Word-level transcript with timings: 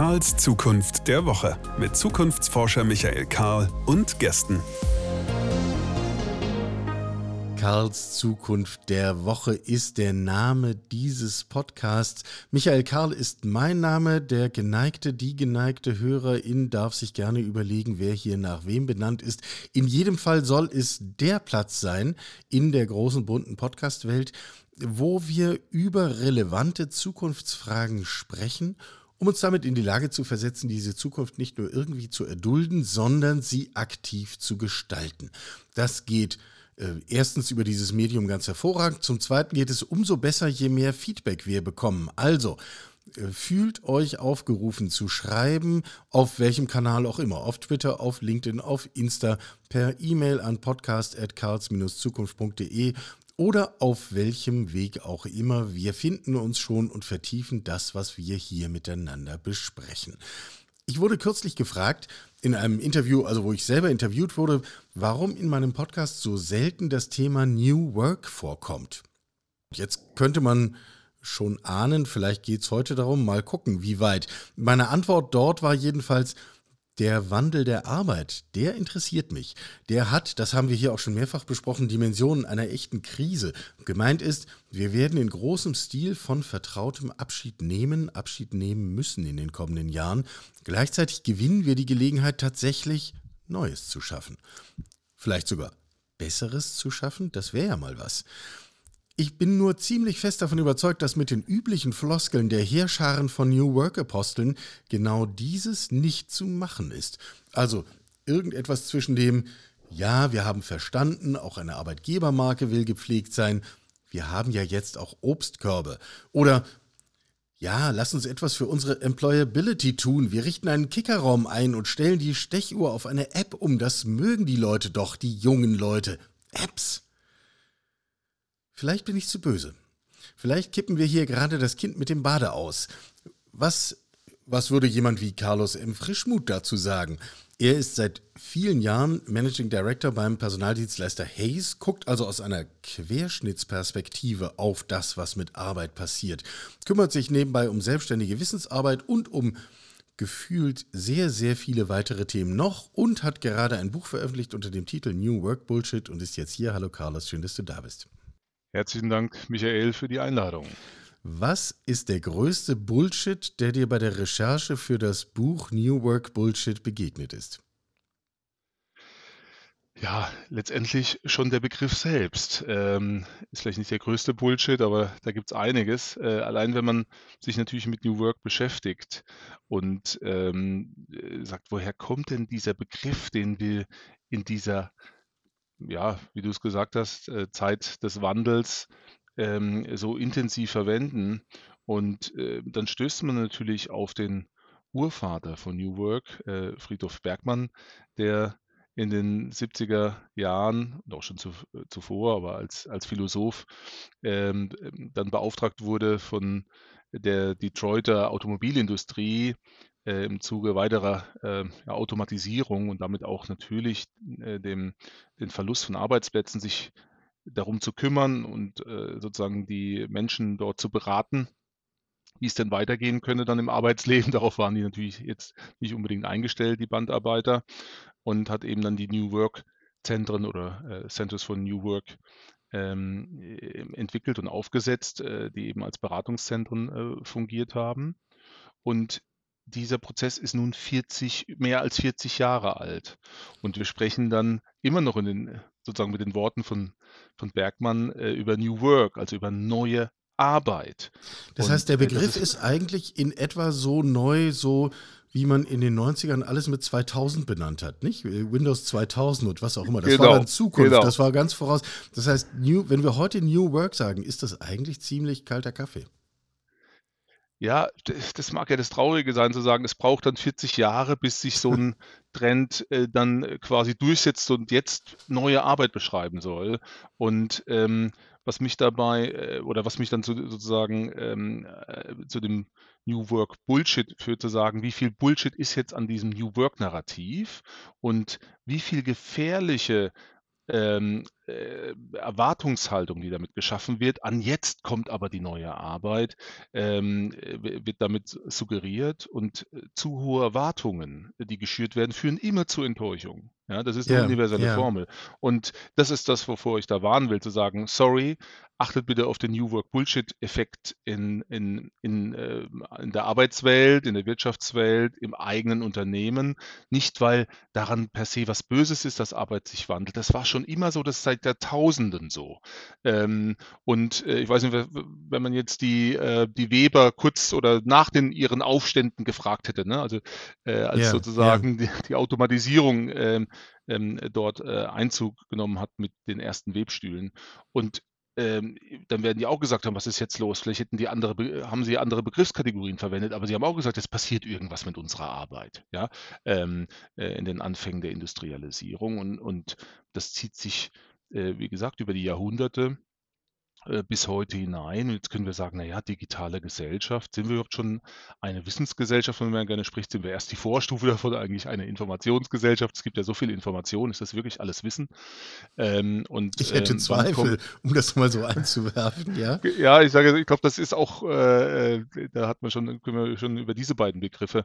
Karls 0.00 0.34
Zukunft 0.38 1.08
der 1.08 1.26
Woche 1.26 1.58
mit 1.78 1.94
Zukunftsforscher 1.94 2.84
Michael 2.84 3.26
Karl 3.26 3.68
und 3.84 4.18
Gästen. 4.18 4.58
Karls 7.58 8.16
Zukunft 8.16 8.88
der 8.88 9.26
Woche 9.26 9.52
ist 9.52 9.98
der 9.98 10.14
Name 10.14 10.74
dieses 10.74 11.44
Podcasts. 11.44 12.22
Michael 12.50 12.82
Karl 12.82 13.12
ist 13.12 13.44
mein 13.44 13.80
Name. 13.80 14.22
Der 14.22 14.48
geneigte, 14.48 15.12
die 15.12 15.36
geneigte 15.36 15.98
Hörerin 15.98 16.70
darf 16.70 16.94
sich 16.94 17.12
gerne 17.12 17.40
überlegen, 17.40 17.98
wer 17.98 18.14
hier 18.14 18.38
nach 18.38 18.64
wem 18.64 18.86
benannt 18.86 19.20
ist. 19.20 19.42
In 19.74 19.86
jedem 19.86 20.16
Fall 20.16 20.46
soll 20.46 20.70
es 20.72 20.96
der 21.02 21.40
Platz 21.40 21.78
sein 21.78 22.16
in 22.48 22.72
der 22.72 22.86
großen 22.86 23.26
bunten 23.26 23.56
Podcastwelt, 23.56 24.32
wo 24.78 25.20
wir 25.26 25.60
über 25.70 26.20
relevante 26.20 26.88
Zukunftsfragen 26.88 28.06
sprechen 28.06 28.76
um 29.20 29.28
uns 29.28 29.40
damit 29.40 29.66
in 29.66 29.74
die 29.74 29.82
Lage 29.82 30.08
zu 30.08 30.24
versetzen, 30.24 30.68
diese 30.68 30.96
Zukunft 30.96 31.38
nicht 31.38 31.58
nur 31.58 31.72
irgendwie 31.72 32.08
zu 32.08 32.24
erdulden, 32.24 32.84
sondern 32.84 33.42
sie 33.42 33.70
aktiv 33.74 34.38
zu 34.38 34.56
gestalten. 34.56 35.30
Das 35.74 36.06
geht 36.06 36.38
äh, 36.76 36.94
erstens 37.06 37.50
über 37.50 37.62
dieses 37.62 37.92
Medium 37.92 38.26
ganz 38.26 38.46
hervorragend. 38.46 39.02
Zum 39.02 39.20
Zweiten 39.20 39.54
geht 39.54 39.68
es 39.68 39.82
umso 39.82 40.16
besser, 40.16 40.48
je 40.48 40.70
mehr 40.70 40.94
Feedback 40.94 41.46
wir 41.46 41.62
bekommen. 41.62 42.08
Also, 42.16 42.56
äh, 43.16 43.26
fühlt 43.28 43.84
euch 43.84 44.18
aufgerufen 44.18 44.88
zu 44.88 45.08
schreiben, 45.08 45.82
auf 46.08 46.38
welchem 46.38 46.66
Kanal 46.66 47.04
auch 47.04 47.18
immer, 47.18 47.36
auf 47.38 47.58
Twitter, 47.58 48.00
auf 48.00 48.22
LinkedIn, 48.22 48.60
auf 48.60 48.88
Insta, 48.94 49.36
per 49.68 50.00
E-Mail 50.00 50.40
an 50.40 50.62
podcast.karls-zukunft.de 50.62 52.94
oder 53.40 53.76
auf 53.78 54.12
welchem 54.12 54.74
Weg 54.74 55.00
auch 55.00 55.24
immer. 55.24 55.72
Wir 55.72 55.94
finden 55.94 56.36
uns 56.36 56.58
schon 56.58 56.90
und 56.90 57.06
vertiefen 57.06 57.64
das, 57.64 57.94
was 57.94 58.18
wir 58.18 58.36
hier 58.36 58.68
miteinander 58.68 59.38
besprechen. 59.38 60.18
Ich 60.84 61.00
wurde 61.00 61.16
kürzlich 61.16 61.56
gefragt, 61.56 62.08
in 62.42 62.54
einem 62.54 62.78
Interview, 62.78 63.22
also 63.22 63.42
wo 63.42 63.54
ich 63.54 63.64
selber 63.64 63.88
interviewt 63.88 64.36
wurde, 64.36 64.60
warum 64.92 65.34
in 65.34 65.48
meinem 65.48 65.72
Podcast 65.72 66.20
so 66.20 66.36
selten 66.36 66.90
das 66.90 67.08
Thema 67.08 67.46
New 67.46 67.94
Work 67.94 68.28
vorkommt. 68.28 69.04
Jetzt 69.72 70.16
könnte 70.16 70.42
man 70.42 70.76
schon 71.22 71.64
ahnen, 71.64 72.04
vielleicht 72.04 72.42
geht 72.42 72.60
es 72.60 72.70
heute 72.70 72.94
darum, 72.94 73.24
mal 73.24 73.42
gucken, 73.42 73.80
wie 73.80 74.00
weit. 74.00 74.26
Meine 74.54 74.88
Antwort 74.88 75.34
dort 75.34 75.62
war 75.62 75.72
jedenfalls, 75.72 76.34
der 77.00 77.30
Wandel 77.30 77.64
der 77.64 77.86
Arbeit, 77.86 78.44
der 78.54 78.74
interessiert 78.74 79.32
mich. 79.32 79.56
Der 79.88 80.10
hat, 80.10 80.38
das 80.38 80.52
haben 80.52 80.68
wir 80.68 80.76
hier 80.76 80.92
auch 80.92 80.98
schon 80.98 81.14
mehrfach 81.14 81.44
besprochen, 81.44 81.88
Dimensionen 81.88 82.44
einer 82.44 82.68
echten 82.68 83.00
Krise. 83.00 83.54
Gemeint 83.86 84.20
ist, 84.20 84.46
wir 84.70 84.92
werden 84.92 85.18
in 85.18 85.30
großem 85.30 85.74
Stil 85.74 86.14
von 86.14 86.42
vertrautem 86.42 87.10
Abschied 87.10 87.62
nehmen, 87.62 88.10
Abschied 88.10 88.52
nehmen 88.52 88.94
müssen 88.94 89.24
in 89.24 89.38
den 89.38 89.50
kommenden 89.50 89.88
Jahren. 89.88 90.26
Gleichzeitig 90.62 91.22
gewinnen 91.22 91.64
wir 91.64 91.74
die 91.74 91.86
Gelegenheit, 91.86 92.36
tatsächlich 92.36 93.14
Neues 93.48 93.88
zu 93.88 94.02
schaffen. 94.02 94.36
Vielleicht 95.16 95.48
sogar 95.48 95.72
Besseres 96.18 96.76
zu 96.76 96.90
schaffen, 96.90 97.32
das 97.32 97.54
wäre 97.54 97.68
ja 97.68 97.76
mal 97.78 97.98
was. 97.98 98.24
Ich 99.16 99.36
bin 99.36 99.58
nur 99.58 99.76
ziemlich 99.76 100.18
fest 100.18 100.40
davon 100.40 100.58
überzeugt, 100.58 101.02
dass 101.02 101.16
mit 101.16 101.30
den 101.30 101.42
üblichen 101.42 101.92
Floskeln 101.92 102.48
der 102.48 102.62
Heerscharen 102.62 103.28
von 103.28 103.50
New 103.50 103.74
Work-Aposteln 103.74 104.56
genau 104.88 105.26
dieses 105.26 105.90
nicht 105.90 106.30
zu 106.30 106.46
machen 106.46 106.90
ist. 106.90 107.18
Also 107.52 107.84
irgendetwas 108.24 108.86
zwischen 108.86 109.16
dem, 109.16 109.44
ja, 109.90 110.32
wir 110.32 110.44
haben 110.44 110.62
verstanden, 110.62 111.36
auch 111.36 111.58
eine 111.58 111.76
Arbeitgebermarke 111.76 112.70
will 112.70 112.84
gepflegt 112.84 113.34
sein, 113.34 113.62
wir 114.08 114.30
haben 114.30 114.50
ja 114.50 114.62
jetzt 114.62 114.98
auch 114.98 115.16
Obstkörbe. 115.20 115.98
Oder 116.32 116.64
ja, 117.58 117.90
lass 117.90 118.14
uns 118.14 118.24
etwas 118.24 118.54
für 118.54 118.66
unsere 118.66 119.02
Employability 119.02 119.94
tun. 119.94 120.32
Wir 120.32 120.46
richten 120.46 120.68
einen 120.68 120.88
Kickerraum 120.88 121.46
ein 121.46 121.74
und 121.74 121.86
stellen 121.86 122.18
die 122.18 122.34
Stechuhr 122.34 122.92
auf 122.92 123.04
eine 123.04 123.34
App 123.34 123.54
um. 123.54 123.78
Das 123.78 124.06
mögen 124.06 124.46
die 124.46 124.56
Leute 124.56 124.90
doch, 124.90 125.14
die 125.14 125.34
jungen 125.34 125.74
Leute. 125.74 126.18
Apps. 126.52 127.02
Vielleicht 128.80 129.04
bin 129.04 129.14
ich 129.14 129.28
zu 129.28 129.42
böse. 129.42 129.74
Vielleicht 130.36 130.72
kippen 130.72 130.96
wir 130.96 131.04
hier 131.04 131.26
gerade 131.26 131.58
das 131.58 131.76
Kind 131.76 131.98
mit 131.98 132.08
dem 132.08 132.22
Bade 132.22 132.52
aus. 132.52 132.88
Was, 133.52 133.98
was 134.46 134.70
würde 134.70 134.86
jemand 134.86 135.20
wie 135.20 135.32
Carlos 135.32 135.74
M. 135.74 135.94
Frischmuth 135.94 136.48
dazu 136.48 136.78
sagen? 136.78 137.18
Er 137.58 137.76
ist 137.76 137.96
seit 137.96 138.22
vielen 138.38 138.80
Jahren 138.80 139.20
Managing 139.26 139.68
Director 139.68 140.12
beim 140.12 140.38
Personaldienstleister 140.38 141.26
Hayes, 141.26 141.78
guckt 141.78 142.08
also 142.08 142.26
aus 142.26 142.40
einer 142.40 142.64
Querschnittsperspektive 142.82 144.58
auf 144.58 144.82
das, 144.82 145.18
was 145.18 145.36
mit 145.36 145.56
Arbeit 145.56 145.94
passiert, 145.94 146.42
kümmert 146.86 147.12
sich 147.12 147.30
nebenbei 147.30 147.68
um 147.68 147.82
selbstständige 147.82 148.40
Wissensarbeit 148.40 149.06
und 149.06 149.30
um 149.30 149.58
gefühlt 150.16 150.86
sehr, 150.92 151.28
sehr 151.28 151.54
viele 151.54 151.90
weitere 151.90 152.24
Themen 152.24 152.56
noch 152.56 152.88
und 152.94 153.24
hat 153.24 153.42
gerade 153.42 153.76
ein 153.76 153.90
Buch 153.90 154.06
veröffentlicht 154.06 154.54
unter 154.54 154.70
dem 154.70 154.86
Titel 154.86 155.12
New 155.12 155.42
Work 155.42 155.66
Bullshit 155.66 156.08
und 156.08 156.22
ist 156.22 156.38
jetzt 156.38 156.54
hier. 156.54 156.72
Hallo 156.72 156.88
Carlos, 156.88 157.28
schön, 157.28 157.42
dass 157.42 157.52
du 157.52 157.62
da 157.62 157.82
bist. 157.82 158.08
Herzlichen 158.72 159.10
Dank, 159.10 159.50
Michael, 159.50 159.92
für 159.92 160.06
die 160.06 160.20
Einladung. 160.20 160.64
Was 161.24 161.82
ist 161.86 162.08
der 162.08 162.20
größte 162.20 162.76
Bullshit, 162.76 163.58
der 163.58 163.72
dir 163.72 163.88
bei 163.88 163.98
der 163.98 164.16
Recherche 164.16 164.76
für 164.76 164.96
das 164.96 165.24
Buch 165.24 165.72
New 165.72 166.02
Work 166.04 166.34
Bullshit 166.34 166.80
begegnet 166.82 167.32
ist? 167.32 167.60
Ja, 170.00 170.32
letztendlich 170.50 171.20
schon 171.24 171.50
der 171.50 171.58
Begriff 171.58 171.94
selbst. 171.94 172.64
Ähm, 172.68 173.26
ist 173.50 173.62
vielleicht 173.62 173.78
nicht 173.78 173.90
der 173.90 173.98
größte 173.98 174.34
Bullshit, 174.34 174.80
aber 174.80 175.12
da 175.24 175.32
gibt 175.32 175.50
es 175.50 175.56
einiges. 175.56 176.16
Äh, 176.16 176.40
allein 176.40 176.74
wenn 176.74 176.84
man 176.84 177.06
sich 177.40 177.56
natürlich 177.56 177.88
mit 177.88 178.04
New 178.04 178.18
Work 178.18 178.40
beschäftigt 178.44 179.24
und 179.66 180.18
ähm, 180.22 180.94
äh, 181.12 181.44
sagt, 181.44 181.66
woher 181.70 181.92
kommt 181.92 182.30
denn 182.30 182.46
dieser 182.46 182.72
Begriff, 182.72 183.30
den 183.30 183.58
wir 183.58 183.84
in 184.30 184.44
dieser 184.44 184.92
ja, 185.88 186.18
wie 186.34 186.42
du 186.42 186.50
es 186.50 186.60
gesagt 186.60 186.96
hast, 186.96 187.28
äh, 187.28 187.50
Zeit 187.50 188.02
des 188.02 188.20
Wandels 188.20 188.88
ähm, 189.36 189.86
so 189.96 190.16
intensiv 190.16 190.70
verwenden. 190.70 191.42
Und 191.86 192.34
äh, 192.36 192.62
dann 192.64 192.86
stößt 192.86 193.22
man 193.24 193.36
natürlich 193.36 193.90
auf 193.90 194.14
den 194.14 194.48
Urvater 194.92 195.56
von 195.56 195.76
New 195.76 195.96
Work, 195.96 196.42
äh, 196.46 196.72
Friedhof 196.78 197.22
Bergmann, 197.22 197.70
der 198.18 198.58
in 198.96 199.10
den 199.10 199.52
70er 199.52 200.16
Jahren 200.34 201.00
auch 201.10 201.22
schon 201.22 201.38
zu, 201.38 201.50
äh, 201.72 201.84
zuvor, 201.88 202.36
aber 202.36 202.56
als, 202.56 202.86
als 202.86 203.06
Philosoph, 203.06 203.64
ähm, 204.22 204.70
dann 205.14 205.30
beauftragt 205.30 205.82
wurde 205.82 206.18
von 206.18 206.64
der 207.12 207.54
Detroiter 207.54 208.30
Automobilindustrie, 208.30 209.54
äh, 210.06 210.24
im 210.24 210.40
Zuge 210.40 210.74
weiterer 210.74 211.24
äh, 211.42 211.64
ja, 211.86 211.92
Automatisierung 211.92 212.88
und 212.88 213.00
damit 213.00 213.24
auch 213.24 213.48
natürlich 213.48 214.06
äh, 214.40 214.58
dem, 214.58 214.94
den 215.38 215.50
Verlust 215.50 215.84
von 215.86 215.96
Arbeitsplätzen 215.96 216.60
sich 216.60 216.92
darum 217.44 217.80
zu 217.80 217.92
kümmern 217.92 218.44
und 218.44 218.84
äh, 218.86 219.20
sozusagen 219.20 219.66
die 219.66 220.06
Menschen 220.08 220.56
dort 220.56 220.80
zu 220.80 220.90
beraten, 220.90 221.48
wie 222.38 222.46
es 222.46 222.54
denn 222.54 222.70
weitergehen 222.70 223.20
könne 223.20 223.44
dann 223.44 223.58
im 223.58 223.68
Arbeitsleben. 223.68 224.30
Darauf 224.32 224.58
waren 224.58 224.74
die 224.74 224.82
natürlich 224.82 225.20
jetzt 225.20 225.54
nicht 225.80 225.94
unbedingt 225.94 226.24
eingestellt, 226.24 226.80
die 226.80 226.86
Bandarbeiter, 226.86 227.64
und 228.22 228.50
hat 228.50 228.64
eben 228.64 228.82
dann 228.82 228.96
die 228.96 229.08
New 229.08 229.32
Work 229.32 229.64
Zentren 230.02 230.46
oder 230.46 231.04
äh, 231.04 231.08
Centers 231.08 231.42
for 231.42 231.56
New 231.56 231.82
Work 231.82 232.16
ähm, 232.72 233.40
entwickelt 233.94 234.38
und 234.38 234.48
aufgesetzt, 234.48 235.20
äh, 235.20 235.50
die 235.50 235.68
eben 235.68 235.82
als 235.82 235.98
Beratungszentren 235.98 237.24
fungiert 237.24 237.74
haben. 237.74 238.16
Und 238.82 239.22
dieser 239.70 239.98
Prozess 239.98 240.38
ist 240.38 240.54
nun 240.54 240.72
40, 240.72 241.46
mehr 241.58 241.80
als 241.80 242.00
40 242.00 242.38
Jahre 242.38 242.80
alt. 242.80 243.18
Und 243.62 243.76
wir 243.76 243.84
sprechen 243.84 244.30
dann 244.30 244.60
immer 244.82 245.00
noch 245.00 245.16
in 245.16 245.24
den, 245.24 245.60
sozusagen 245.82 246.12
mit 246.12 246.20
den 246.20 246.34
Worten 246.34 246.64
von, 246.64 246.92
von 247.36 247.50
Bergmann 247.50 248.12
äh, 248.12 248.32
über 248.32 248.56
New 248.56 248.80
Work, 248.80 249.16
also 249.16 249.36
über 249.36 249.50
neue 249.50 250.10
Arbeit. 250.36 251.12
Das 251.54 251.66
Und, 251.66 251.72
heißt, 251.72 251.88
der 251.88 251.94
äh, 251.94 251.98
Begriff 251.98 252.36
ist, 252.36 252.36
ist, 252.36 252.56
eigentlich 252.56 253.18
in 253.18 253.32
etwa 253.32 253.72
so 253.72 254.02
neu, 254.02 254.52
so 254.52 254.90
wie 255.32 255.46
man 255.46 255.64
in 255.64 255.80
den 255.80 255.98
90ern 255.98 256.42
alles 256.42 256.66
mit 256.66 256.82
2000 256.82 257.46
benannt 257.46 257.82
hat, 257.82 258.02
nicht? 258.02 258.24
Windows 258.24 258.84
2000 258.86 259.48
und 259.48 259.62
was 259.62 259.78
auch 259.78 259.86
immer. 259.86 260.00
Das 260.00 260.10
genau, 260.10 260.24
war 260.24 260.34
dann 260.34 260.46
Zukunft, 260.46 260.90
genau. 260.90 261.02
das 261.02 261.20
war 261.20 261.30
ganz 261.30 261.52
voraus. 261.52 261.82
Das 262.14 262.26
heißt, 262.26 262.54
New, 262.58 262.88
wenn 262.88 263.04
wir 263.04 263.16
heute 263.16 263.40
New 263.40 263.70
Work 263.70 263.94
sagen, 263.94 264.24
ist 264.24 264.42
das 264.42 264.60
eigentlich 264.60 265.00
ziemlich 265.00 265.44
kalter 265.44 265.70
Kaffee. 265.70 266.06
Ja, 267.62 267.88
das 268.06 268.52
mag 268.52 268.70
ja 268.70 268.76
das 268.78 268.88
Traurige 268.88 269.34
sein, 269.34 269.52
zu 269.52 269.60
sagen, 269.60 269.84
es 269.84 269.94
braucht 269.94 270.24
dann 270.24 270.36
40 270.36 270.78
Jahre, 270.78 271.18
bis 271.18 271.42
sich 271.42 271.58
so 271.58 271.72
ein 271.72 271.94
Trend 272.32 272.86
äh, 272.90 273.06
dann 273.06 273.42
äh, 273.42 273.58
quasi 273.58 273.94
durchsetzt 273.94 274.50
und 274.50 274.70
jetzt 274.70 275.18
neue 275.28 275.62
Arbeit 275.62 275.92
beschreiben 275.92 276.40
soll. 276.40 276.80
Und 277.18 277.62
ähm, 277.66 278.12
was 278.46 278.60
mich 278.60 278.78
dabei 278.78 279.28
äh, 279.32 279.60
oder 279.60 279.84
was 279.84 279.98
mich 279.98 280.08
dann 280.08 280.22
zu, 280.22 280.34
sozusagen 280.48 281.12
ähm, 281.14 281.66
äh, 281.86 282.14
zu 282.28 282.40
dem 282.40 282.66
New 283.04 283.28
Work 283.28 283.56
Bullshit 283.66 284.14
führt, 284.18 284.40
zu 284.40 284.48
sagen, 284.48 284.82
wie 284.82 284.92
viel 284.92 285.10
Bullshit 285.10 285.54
ist 285.54 285.74
jetzt 285.74 285.92
an 285.92 286.08
diesem 286.08 286.30
New 286.30 286.52
Work 286.56 286.80
Narrativ 286.80 287.60
und 288.00 288.38
wie 288.64 288.80
viel 288.80 289.02
gefährliche 289.02 290.12
ähm, 290.68 291.26
äh, 291.50 291.94
Erwartungshaltung, 292.16 293.20
die 293.20 293.30
damit 293.30 293.54
geschaffen 293.54 294.00
wird, 294.00 294.24
an 294.24 294.40
jetzt 294.40 294.82
kommt 294.82 295.10
aber 295.10 295.28
die 295.28 295.40
neue 295.40 295.74
Arbeit, 295.74 296.36
ähm, 296.72 297.32
wird 297.32 297.96
damit 298.00 298.38
suggeriert 298.46 299.26
und 299.26 299.66
äh, 299.72 299.82
zu 299.94 300.20
hohe 300.20 300.44
Erwartungen, 300.44 301.32
die 301.38 301.58
geschürt 301.58 301.96
werden, 301.96 302.12
führen 302.12 302.38
immer 302.38 302.66
zu 302.66 302.82
Enttäuschung. 302.82 303.50
Ja, 303.68 303.84
das 303.84 303.94
ist 303.94 304.10
eine 304.10 304.18
Ja, 304.18 304.24
universelle 304.24 304.66
ja. 304.66 304.74
Formel. 304.74 305.06
Und 305.38 305.72
das 305.94 306.10
ist 306.10 306.28
das, 306.28 306.48
wovor 306.48 306.80
ich 306.80 306.88
da 306.88 307.02
warnen 307.02 307.30
will, 307.30 307.40
zu 307.40 307.50
sagen, 307.50 307.86
sorry, 307.86 308.36
achtet 308.78 309.06
bitte 309.06 309.28
auf 309.28 309.38
den 309.38 309.52
New 309.52 309.70
Work 309.70 309.92
Bullshit-Effekt 309.92 310.96
in, 311.04 311.42
in, 311.48 311.92
in, 312.02 312.34
äh, 312.34 312.66
in 313.00 313.12
der 313.12 313.24
Arbeitswelt, 313.24 314.06
in 314.06 314.14
der 314.14 314.26
Wirtschaftswelt, 314.26 315.16
im 315.20 315.34
eigenen 315.34 315.82
Unternehmen. 315.82 316.56
Nicht, 316.90 317.20
weil 317.20 317.46
daran 317.72 318.08
per 318.08 318.24
se 318.24 318.48
was 318.48 318.64
Böses 318.64 319.04
ist, 319.04 319.20
dass 319.20 319.32
Arbeit 319.32 319.68
sich 319.68 319.88
wandelt. 319.88 320.16
Das 320.16 320.34
war 320.34 320.44
schon 320.44 320.64
immer 320.64 320.90
so, 320.90 321.04
das 321.04 321.18
ist 321.18 321.22
seit 321.22 321.39
Jahrtausenden 321.44 322.30
so. 322.30 322.58
Ähm, 323.04 323.56
und 323.84 324.24
äh, 324.26 324.40
ich 324.40 324.48
weiß 324.48 324.62
nicht, 324.62 324.88
wenn 324.92 325.42
man 325.42 325.52
jetzt 325.52 325.80
die, 325.80 326.14
äh, 326.14 326.48
die 326.50 326.70
Weber 326.70 327.12
kurz 327.12 327.52
oder 327.52 327.80
nach 327.84 328.10
den 328.10 328.32
ihren 328.32 328.62
Aufständen 328.62 329.24
gefragt 329.24 329.68
hätte, 329.68 329.86
ne? 329.88 330.00
also 330.00 330.18
äh, 330.64 330.82
als 330.82 331.00
Ja, 331.00 331.10
sozusagen 331.10 331.78
die, 331.78 331.88
die 332.08 332.14
Automatisierung 332.14 333.08
ähm, 333.10 333.48
ähm, 333.88 334.18
dort 334.32 334.60
äh, 334.60 334.84
Einzug 334.86 335.36
genommen 335.48 335.80
hat 335.80 335.90
mit 335.96 336.12
den 336.26 336.40
ersten 336.40 336.74
Webstühlen. 336.74 337.30
Und 337.72 338.02
ähm, 338.36 338.76
dann 339.08 339.22
werden 339.22 339.38
die 339.38 339.46
auch 339.46 339.58
gesagt 339.58 339.84
haben, 339.86 339.96
was 339.96 340.06
ist 340.06 340.20
jetzt 340.20 340.38
los? 340.38 340.60
Vielleicht 340.60 340.80
hätten 340.80 340.96
die 340.96 341.08
andere, 341.08 341.34
Be- 341.34 341.68
haben 341.68 341.84
sie 341.84 341.98
andere 341.98 342.22
Begriffskategorien 342.22 342.96
verwendet, 342.96 343.32
aber 343.32 343.46
sie 343.46 343.54
haben 343.54 343.64
auch 343.64 343.74
gesagt, 343.74 343.98
es 343.98 344.06
passiert 344.08 344.46
irgendwas 344.46 344.86
mit 344.86 344.96
unserer 344.96 345.28
Arbeit, 345.30 345.84
ja, 345.92 346.08
ähm, 346.44 346.86
äh, 347.16 347.36
in 347.36 347.44
den 347.44 347.60
Anfängen 347.60 348.00
der 348.00 348.12
Industrialisierung 348.12 349.18
und, 349.18 349.38
und 349.40 349.76
das 350.12 350.32
zieht 350.32 350.54
sich, 350.54 350.90
wie 351.30 351.68
gesagt, 351.68 352.00
über 352.00 352.12
die 352.12 352.24
Jahrhunderte 352.24 352.98
äh, 353.86 354.02
bis 354.02 354.28
heute 354.28 354.56
hinein. 354.56 355.08
Und 355.08 355.14
jetzt 355.14 355.30
können 355.30 355.46
wir 355.46 355.52
sagen, 355.52 355.78
naja, 355.78 356.00
digitale 356.02 356.60
Gesellschaft, 356.60 357.34
sind 357.34 357.48
wir 357.48 357.54
überhaupt 357.54 357.74
schon 357.74 358.00
eine 358.40 358.66
Wissensgesellschaft, 358.66 359.38
von 359.38 359.50
der 359.50 359.60
man 359.60 359.66
gerne 359.66 359.84
spricht, 359.84 360.12
sind 360.12 360.22
wir 360.22 360.30
erst 360.30 360.52
die 360.52 360.56
Vorstufe 360.56 361.06
davon, 361.08 361.34
eigentlich 361.34 361.68
eine 361.68 361.86
Informationsgesellschaft. 361.86 362.96
Es 362.96 363.02
gibt 363.02 363.16
ja 363.16 363.22
so 363.22 363.34
viel 363.34 363.50
Information, 363.50 364.10
ist 364.10 364.20
das 364.20 364.34
wirklich 364.34 364.60
alles 364.60 364.84
Wissen? 364.84 365.08
Ähm, 365.78 366.24
und 366.28 366.60
Ich 366.60 366.74
hätte 366.74 366.92
ähm, 366.92 367.00
wann 367.08 367.32
kommt, 367.32 367.48
Zweifel, 367.48 367.58
um 367.82 367.94
das 367.94 368.16
mal 368.16 368.30
so 368.30 368.44
einzuwerfen, 368.44 369.38
ja? 369.38 369.60
ja, 369.78 370.02
ich 370.02 370.12
sage, 370.12 370.38
ich 370.38 370.46
glaube, 370.46 370.62
das 370.62 370.78
ist 370.78 370.92
auch, 370.92 371.22
äh, 371.22 371.96
äh, 371.96 372.04
da 372.32 372.48
hat 372.48 372.62
man 372.62 372.70
schon, 372.70 373.00
können 373.00 373.24
wir 373.24 373.36
schon 373.38 373.56
über 373.56 373.74
diese 373.74 373.94
beiden 373.94 374.20
Begriffe 374.20 374.64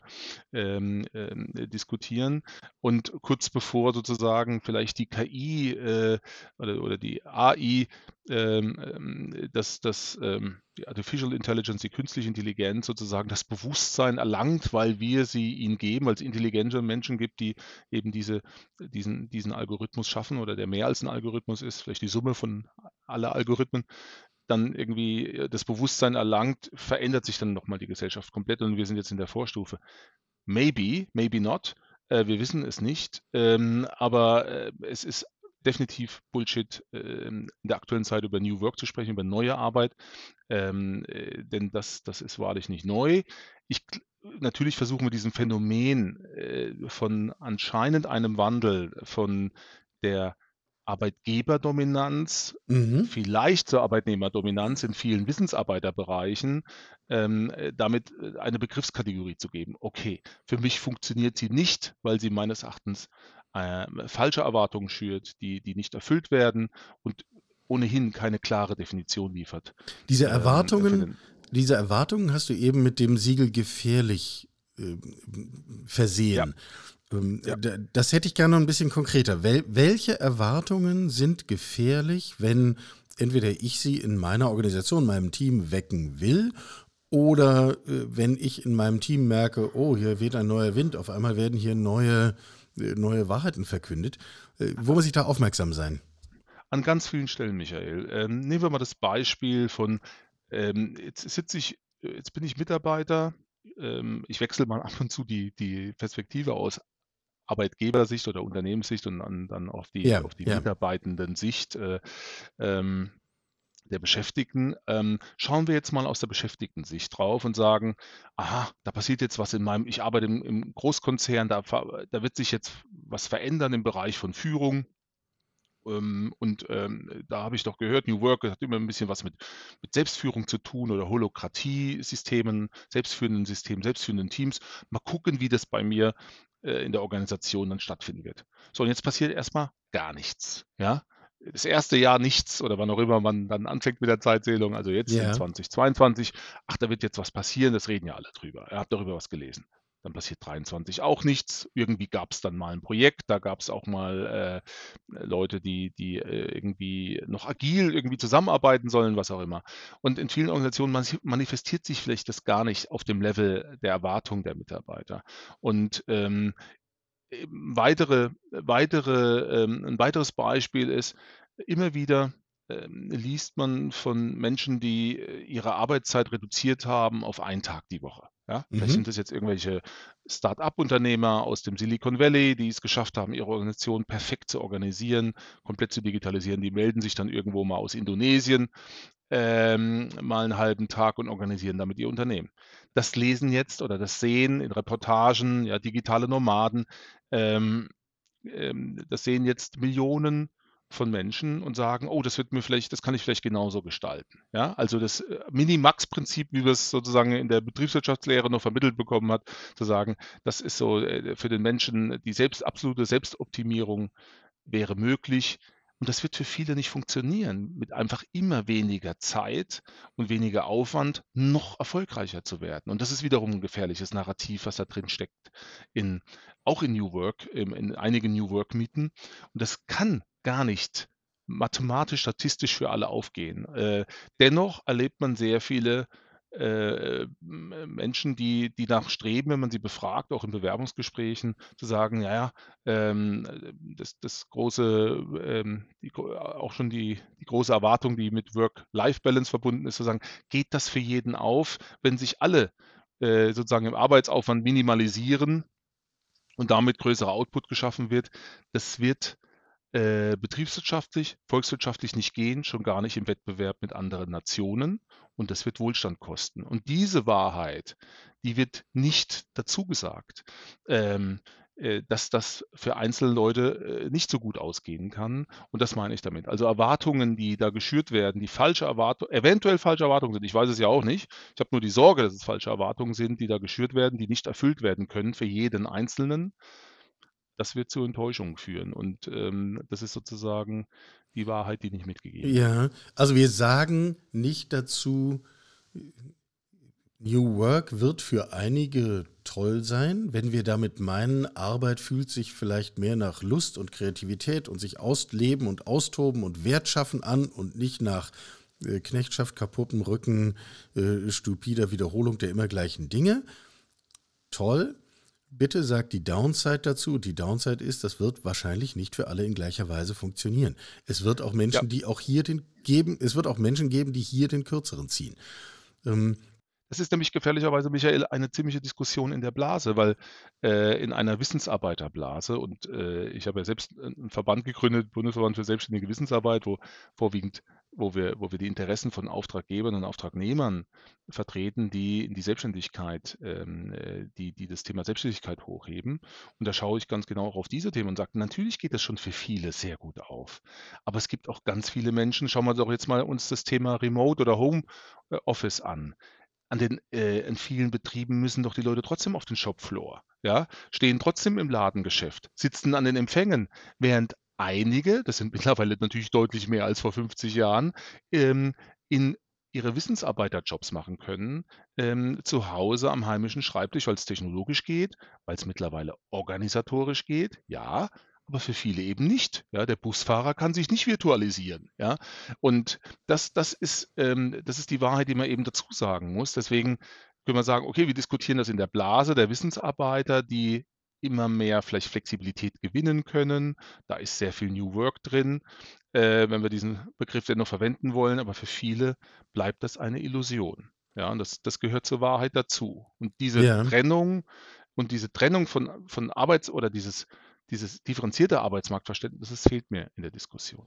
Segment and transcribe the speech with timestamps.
[0.51, 2.43] ähm, ähm, diskutieren.
[2.81, 6.19] Und kurz bevor sozusagen vielleicht die KI äh,
[6.57, 7.87] oder, oder die AI,
[8.29, 14.73] ähm, ähm, das, das, ähm, die Artificial Intelligence, die künstliche Intelligenz sozusagen das Bewusstsein erlangt,
[14.73, 17.55] weil wir sie ihnen geben, weil es intelligente Menschen gibt, die
[17.91, 18.41] eben diese,
[18.79, 22.67] diesen, diesen Algorithmus schaffen oder der mehr als ein Algorithmus ist, vielleicht die Summe von
[23.05, 23.85] aller Algorithmen
[24.47, 28.85] dann irgendwie äh, das Bewusstsein erlangt, verändert sich dann nochmal die Gesellschaft komplett und wir
[28.85, 29.79] sind jetzt in der Vorstufe.
[30.45, 31.75] Maybe, maybe not.
[32.09, 35.25] Äh, wir wissen es nicht, ähm, aber äh, es ist
[35.65, 39.95] definitiv Bullshit, ähm, in der aktuellen Zeit über New Work zu sprechen, über neue Arbeit,
[40.49, 43.23] ähm, äh, denn das, das ist wahrlich nicht neu.
[43.67, 43.81] Ich,
[44.39, 49.51] natürlich versuchen wir diesem Phänomen äh, von anscheinend einem Wandel von
[50.03, 50.35] der
[50.85, 53.05] Arbeitgeberdominanz Mhm.
[53.05, 56.63] vielleicht zur Arbeitnehmerdominanz in vielen Wissensarbeiterbereichen,
[57.09, 59.75] ähm, äh, damit eine Begriffskategorie zu geben.
[59.79, 63.09] Okay, für mich funktioniert sie nicht, weil sie meines Erachtens
[63.55, 66.69] äh, falsche Erwartungen schürt, die, die nicht erfüllt werden
[67.03, 67.25] und
[67.67, 69.73] ohnehin keine klare Definition liefert.
[70.09, 71.17] Diese Ähm, Erwartungen, den,
[71.51, 74.47] diese Erwartungen hast du eben mit dem Siegel gefährlich
[74.77, 74.97] äh,
[75.85, 76.53] versehen.
[77.11, 77.55] Ähm, Ja.
[77.93, 79.41] Das hätte ich gerne noch ein bisschen konkreter.
[79.41, 82.77] Wel welche Erwartungen sind gefährlich, wenn
[83.17, 86.51] entweder ich sie in meiner Organisation, meinem Team wecken will
[87.09, 91.09] oder äh, wenn ich in meinem Team merke, oh, hier weht ein neuer Wind, auf
[91.09, 92.35] einmal werden hier neue,
[92.75, 94.17] neue Wahrheiten verkündet.
[94.59, 96.01] Äh, Wo muss ich da aufmerksam sein?
[96.69, 98.07] An ganz vielen Stellen, Michael.
[98.11, 99.99] Ähm, nehmen wir mal das Beispiel von,
[100.51, 103.33] ähm, jetzt sitze ich, jetzt bin ich Mitarbeiter,
[103.77, 106.81] ähm, ich wechsle mal ab und zu die, die Perspektive aus
[107.47, 110.55] Arbeitgebersicht oder Unternehmenssicht und dann, dann auf die, Ja, auf die ja.
[110.55, 111.99] Mitarbeitenden-Sicht äh,
[112.57, 113.11] ähm,
[113.85, 114.75] der Beschäftigten.
[114.87, 117.95] Ähm, schauen wir jetzt mal aus der Beschäftigten-Sicht drauf und sagen,
[118.35, 122.35] aha, da passiert jetzt was in meinem, ich arbeite im, im Großkonzern, da, da wird
[122.35, 124.85] sich jetzt was verändern im Bereich von Führung.
[125.87, 129.23] Ähm, und ähm, da habe ich doch gehört, New Work hat immer ein bisschen was
[129.23, 129.35] mit,
[129.81, 134.59] mit Selbstführung zu tun oder Holokratie-Systemen, selbstführenden Systemen, selbstführenden Teams.
[134.89, 136.13] Mal gucken, wie das bei mir
[136.63, 138.45] äh, in der Organisation dann stattfinden wird.
[138.73, 140.65] So, und jetzt passiert erstmal gar nichts.
[140.77, 141.03] Ja?
[141.51, 144.91] Das erste Jahr nichts oder wann auch immer man dann anfängt mit der Zeitzählung, also
[144.91, 145.31] jetzt Ja.
[145.31, 146.33] 2022,
[146.67, 148.67] ach, da wird jetzt was passieren, das reden ja alle drüber.
[148.71, 149.65] Ihr habt darüber was gelesen.
[150.03, 151.67] Dann passiert 23 auch nichts.
[151.73, 154.61] Irgendwie gab es dann mal ein Projekt, da gab es auch mal
[155.11, 159.63] äh, Leute, die, die äh, irgendwie noch agil irgendwie zusammenarbeiten sollen, was auch immer.
[160.01, 163.91] Und in vielen Organisationen mani- manifestiert sich vielleicht das gar nicht auf dem Level der
[163.93, 165.23] Erwartung der Mitarbeiter.
[165.59, 166.53] Und ähm,
[167.49, 171.15] weitere, weitere, ähm, ein weiteres Beispiel ist,
[171.67, 172.33] immer wieder
[172.69, 178.27] liest man von Menschen, die äh, ihre Arbeitszeit reduziert haben auf einen Tag die Woche.
[178.47, 178.65] Ja?
[178.69, 178.93] Vielleicht Mhm.
[178.93, 179.81] sind das jetzt irgendwelche
[180.27, 185.91] Start-up-Unternehmer aus dem Silicon Valley, die es geschafft haben, ihre Organisation perfekt zu organisieren, komplett
[185.91, 186.61] zu digitalisieren.
[186.61, 188.69] Die melden sich dann irgendwo mal aus Indonesien
[189.31, 192.49] ähm, mal einen halben Tag und organisieren damit ihr Unternehmen.
[192.93, 196.85] Das lesen jetzt oder das sehen in Reportagen, ja, digitale Nomaden,
[197.31, 197.89] ähm,
[198.43, 200.49] ähm, das sehen jetzt Millionen
[200.89, 204.39] von Menschen und sagen, oh, das wird mir vielleicht, das kann ich vielleicht genauso gestalten.
[204.53, 209.31] Ja, also das äh, Minimax-Prinzip, wie wir es sozusagen in der Betriebswirtschaftslehre noch vermittelt bekommen
[209.31, 209.43] hat,
[209.75, 214.09] zu sagen, das ist so äh, für den Menschen die selbst, absolute Selbstoptimierung
[214.65, 215.59] wäre möglich,
[215.99, 219.81] Und das wird für viele nicht funktionieren, mit einfach immer weniger Zeit
[220.15, 222.91] und weniger Aufwand noch erfolgreicher zu werden.
[222.91, 225.51] Und das ist wiederum ein gefährliches Narrativ, was da drin steckt,
[225.93, 226.21] in,
[226.65, 229.11] auch in New Work, in, in einigen New Work-Mieten.
[229.53, 231.09] Und das kann gar nicht
[231.47, 233.65] mathematisch, statistisch für alle aufgehen.
[233.75, 234.05] Äh,
[234.39, 236.07] dennoch erlebt man sehr viele
[236.51, 242.21] äh, Menschen, die, die nach streben, wenn man sie befragt, auch in Bewerbungsgesprächen, zu sagen,
[242.21, 242.51] ja,
[242.85, 249.49] ähm, das, das große, ähm, die, auch schon die, die große Erwartung, die mit Work-Life-Balance
[249.49, 252.71] verbunden ist, zu sagen, geht das für jeden auf, wenn sich alle
[253.19, 255.65] äh, sozusagen im Arbeitsaufwand minimalisieren
[256.55, 258.29] und damit größerer Output geschaffen wird,
[258.71, 259.37] das wird
[259.95, 264.99] äh, betriebswirtschaftlich, volkswirtschaftlich nicht gehen, schon gar nicht im Wettbewerb mit anderen Nationen.
[265.37, 266.63] Und das wird Wohlstand kosten.
[266.63, 267.95] Und diese Wahrheit,
[268.43, 270.43] die wird nicht dazu gesagt.
[270.89, 271.39] Ähm,
[271.77, 275.45] äh, dass das für einzelne Leute äh, nicht so gut ausgehen kann.
[275.71, 276.49] Und das meine ich damit.
[276.49, 280.43] Also Erwartungen, die da geschürt werden, die falsche Erwartungen, eventuell falsche Erwartungen sind.
[280.43, 281.29] Ich weiß es ja auch nicht.
[281.53, 284.27] Ich habe nur die Sorge, dass es falsche Erwartungen sind, die da geschürt werden, die
[284.27, 286.53] nicht erfüllt werden können für jeden Einzelnen
[287.57, 288.93] das wird zu Enttäuschungen führen.
[288.93, 290.87] Und ähm, das ist sozusagen
[291.35, 292.57] die Wahrheit, die nicht mitgegeben wird.
[292.57, 295.41] Ja, also wir sagen nicht dazu,
[297.19, 302.99] New Work wird für einige toll sein, wenn wir damit meinen, Arbeit fühlt sich vielleicht
[302.99, 307.77] mehr nach Lust und Kreativität und sich ausleben und austoben und Wert schaffen an und
[307.77, 308.31] nicht nach
[308.85, 310.55] äh, Knechtschaft, kaputtem Rücken,
[310.95, 313.43] äh, stupider Wiederholung der immer gleichen Dinge.
[314.51, 314.95] Toll,
[315.57, 317.17] bitte sagt die Downside dazu.
[317.17, 320.75] Die Downside ist, das wird wahrscheinlich nicht für alle in gleicher Weise funktionieren.
[321.05, 321.87] Es wird auch Menschen, ja.
[321.87, 325.35] die auch hier den geben, es wird auch Menschen geben, die hier den kürzeren ziehen.
[326.05, 326.37] Ähm,
[326.89, 330.15] das ist nämlich gefährlicherweise, Michael, eine ziemliche Diskussion in der Blase, weil
[330.63, 335.63] äh, in einer Wissensarbeiterblase, und äh, ich habe ja selbst einen Verband gegründet, Bundesverband für
[335.63, 336.77] selbstständige Wissensarbeit, wo
[337.15, 337.63] vorwiegend
[337.97, 340.85] wo wir, wo wir die Interessen von Auftraggebern und Auftragnehmern
[341.29, 346.19] vertreten, die in die Selbstständigkeit, ähm, äh, die, die das Thema Selbstständigkeit hochheben.
[346.59, 349.01] Und da schaue ich ganz genau auch auf diese Themen und sage, natürlich geht das
[349.01, 350.61] schon für viele sehr gut auf.
[351.05, 353.95] Aber es gibt auch ganz viele Menschen, schauen wir doch jetzt mal uns das Thema
[353.95, 354.83] Remote oder Home
[355.29, 356.15] äh, Office an.
[356.69, 360.67] An den äh, in vielen Betrieben müssen doch die Leute trotzdem auf den Shopfloor, ja,
[360.91, 366.67] stehen trotzdem im Ladengeschäft, sitzen an den Empfängen, während einige, das sind mittlerweile natürlich deutlich
[366.67, 367.91] mehr als vor 50 Jahren,
[368.31, 368.73] ähm,
[369.09, 369.37] in
[369.71, 371.65] ihre Wissensarbeiterjobs machen können,
[371.97, 377.59] ähm, zu Hause am heimischen Schreibtisch, weil es technologisch geht, weil es mittlerweile organisatorisch geht,
[377.67, 378.07] ja,
[378.47, 379.65] aber für viele eben nicht.
[379.71, 381.89] Ja, der Busfahrer kann sich nicht virtualisieren.
[381.97, 382.15] Ja,
[382.61, 386.53] und das, das, ist, ähm, das ist die Wahrheit, die man eben dazu sagen muss.
[386.53, 386.97] Deswegen
[387.45, 390.85] können wir sagen, okay, wir diskutieren das in der Blase der Wissensarbeiter, die
[391.25, 393.75] immer mehr vielleicht Flexibilität gewinnen können.
[394.07, 395.61] Da ist sehr viel New Work drin,
[396.13, 398.39] äh, wenn wir diesen Begriff denn noch verwenden wollen.
[398.39, 399.15] Aber für viele
[399.53, 400.89] bleibt das eine Illusion.
[401.15, 403.05] Ja, und das, das gehört zur Wahrheit dazu.
[403.19, 403.83] Und diese ja.
[403.83, 404.43] Trennung
[404.95, 407.27] und diese Trennung von, von Arbeits- oder dieses,
[407.69, 410.85] dieses differenzierte Arbeitsmarktverständnis, das fehlt mir in der Diskussion.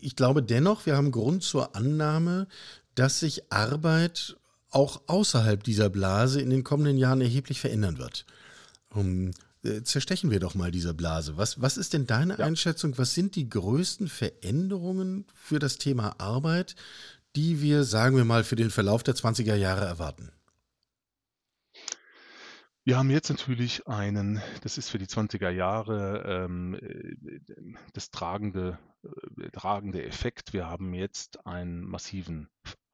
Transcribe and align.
Ich 0.00 0.16
glaube 0.16 0.42
dennoch, 0.42 0.86
wir 0.86 0.96
haben 0.96 1.10
Grund 1.10 1.42
zur 1.42 1.76
Annahme, 1.76 2.48
dass 2.94 3.20
sich 3.20 3.52
Arbeit 3.52 4.36
auch 4.70 5.02
außerhalb 5.06 5.62
dieser 5.62 5.90
Blase 5.90 6.40
in 6.40 6.50
den 6.50 6.64
kommenden 6.64 6.96
Jahren 6.96 7.20
erheblich 7.20 7.60
verändern 7.60 7.98
wird. 7.98 8.24
Um, 8.92 9.30
äh, 9.62 9.82
zerstechen 9.82 10.30
wir 10.30 10.40
doch 10.40 10.54
mal 10.54 10.70
diese 10.70 10.94
Blase. 10.94 11.36
Was, 11.36 11.60
was 11.60 11.76
ist 11.76 11.92
denn 11.92 12.06
deine 12.06 12.38
ja. 12.38 12.44
Einschätzung? 12.44 12.96
Was 12.98 13.14
sind 13.14 13.36
die 13.36 13.48
größten 13.48 14.08
Veränderungen 14.08 15.26
für 15.34 15.58
das 15.58 15.76
Thema 15.78 16.18
Arbeit, 16.18 16.76
die 17.36 17.60
wir, 17.60 17.84
sagen 17.84 18.16
wir 18.16 18.24
mal, 18.24 18.44
für 18.44 18.56
den 18.56 18.70
Verlauf 18.70 19.02
der 19.02 19.14
20er 19.14 19.54
Jahre 19.54 19.84
erwarten? 19.84 20.30
Wir 22.84 22.96
haben 22.96 23.10
jetzt 23.10 23.28
natürlich 23.28 23.86
einen, 23.86 24.40
das 24.62 24.78
ist 24.78 24.88
für 24.88 24.98
die 24.98 25.06
20er 25.06 25.50
Jahre 25.50 26.24
ähm, 26.26 26.74
äh, 26.74 27.40
das 27.92 28.10
tragende, 28.10 28.78
äh, 29.04 29.50
tragende 29.50 30.02
Effekt. 30.02 30.54
Wir 30.54 30.66
haben 30.66 30.94
jetzt 30.94 31.46
einen 31.46 31.84
massiven 31.84 32.48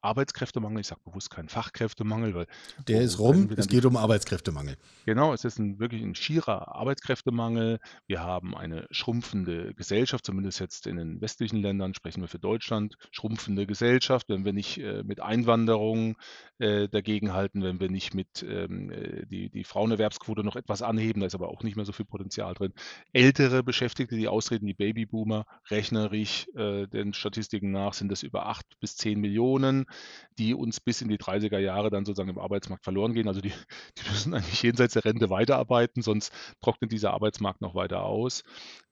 Arbeitskräftemangel. 0.06 0.80
Ich 0.80 0.86
sage 0.86 1.00
bewusst 1.04 1.30
keinen 1.30 1.48
Fachkräftemangel, 1.48 2.34
weil 2.34 2.46
der 2.86 3.02
ist 3.02 3.18
rum. 3.18 3.50
Es 3.56 3.68
geht 3.68 3.84
um 3.84 3.96
Arbeitskräftemangel. 3.96 4.76
Genau, 5.04 5.32
es 5.32 5.44
ist 5.44 5.58
ein, 5.58 5.78
wirklich 5.78 6.02
ein 6.02 6.14
schierer 6.14 6.74
Arbeitskräftemangel. 6.74 7.78
Wir 8.06 8.20
haben 8.20 8.56
eine 8.56 8.86
schrumpfende 8.90 9.74
Gesellschaft, 9.74 10.24
zumindest 10.24 10.60
jetzt 10.60 10.86
in 10.86 10.96
den 10.96 11.20
westlichen 11.20 11.60
Ländern 11.60 11.94
sprechen 11.94 12.20
wir 12.20 12.28
für 12.28 12.38
Deutschland. 12.38 12.96
Schrumpfende 13.10 13.66
Gesellschaft, 13.66 14.28
wenn 14.28 14.44
wir 14.44 14.52
nicht 14.52 14.78
äh, 14.78 15.02
mit 15.02 15.20
Einwanderung 15.20 16.16
äh, 16.58 16.88
dagegenhalten, 16.88 17.62
wenn 17.62 17.80
wir 17.80 17.90
nicht 17.90 18.14
mit 18.14 18.44
ähm, 18.48 18.90
äh, 18.90 19.26
die, 19.26 19.50
die 19.50 19.64
Frauenerwerbsquote 19.64 20.44
noch 20.44 20.56
etwas 20.56 20.82
anheben, 20.82 21.20
da 21.20 21.26
ist 21.26 21.34
aber 21.34 21.48
auch 21.48 21.62
nicht 21.62 21.76
mehr 21.76 21.84
so 21.84 21.92
viel 21.92 22.06
Potenzial 22.06 22.54
drin. 22.54 22.72
Ältere 23.12 23.62
Beschäftigte, 23.62 24.16
die 24.16 24.28
austreten, 24.28 24.66
die 24.66 24.74
Babyboomer, 24.74 25.46
rechnerisch 25.68 26.48
äh, 26.54 26.86
den 26.86 27.12
Statistiken 27.12 27.72
nach 27.72 27.94
sind 27.94 28.10
das 28.10 28.22
über 28.22 28.46
acht 28.46 28.66
bis 28.80 28.96
zehn 28.96 29.20
Millionen 29.20 29.86
die 30.38 30.54
uns 30.54 30.80
bis 30.80 31.02
in 31.02 31.08
die 31.08 31.18
30er 31.18 31.58
Jahre 31.58 31.90
dann 31.90 32.04
sozusagen 32.04 32.30
im 32.30 32.38
Arbeitsmarkt 32.38 32.84
verloren 32.84 33.14
gehen. 33.14 33.28
Also 33.28 33.40
die, 33.40 33.52
die 33.98 34.10
müssen 34.10 34.34
eigentlich 34.34 34.62
jenseits 34.62 34.94
der 34.94 35.04
Rente 35.04 35.30
weiterarbeiten, 35.30 36.02
sonst 36.02 36.32
trocknet 36.60 36.92
dieser 36.92 37.12
Arbeitsmarkt 37.12 37.60
noch 37.60 37.74
weiter 37.74 38.02
aus. 38.02 38.42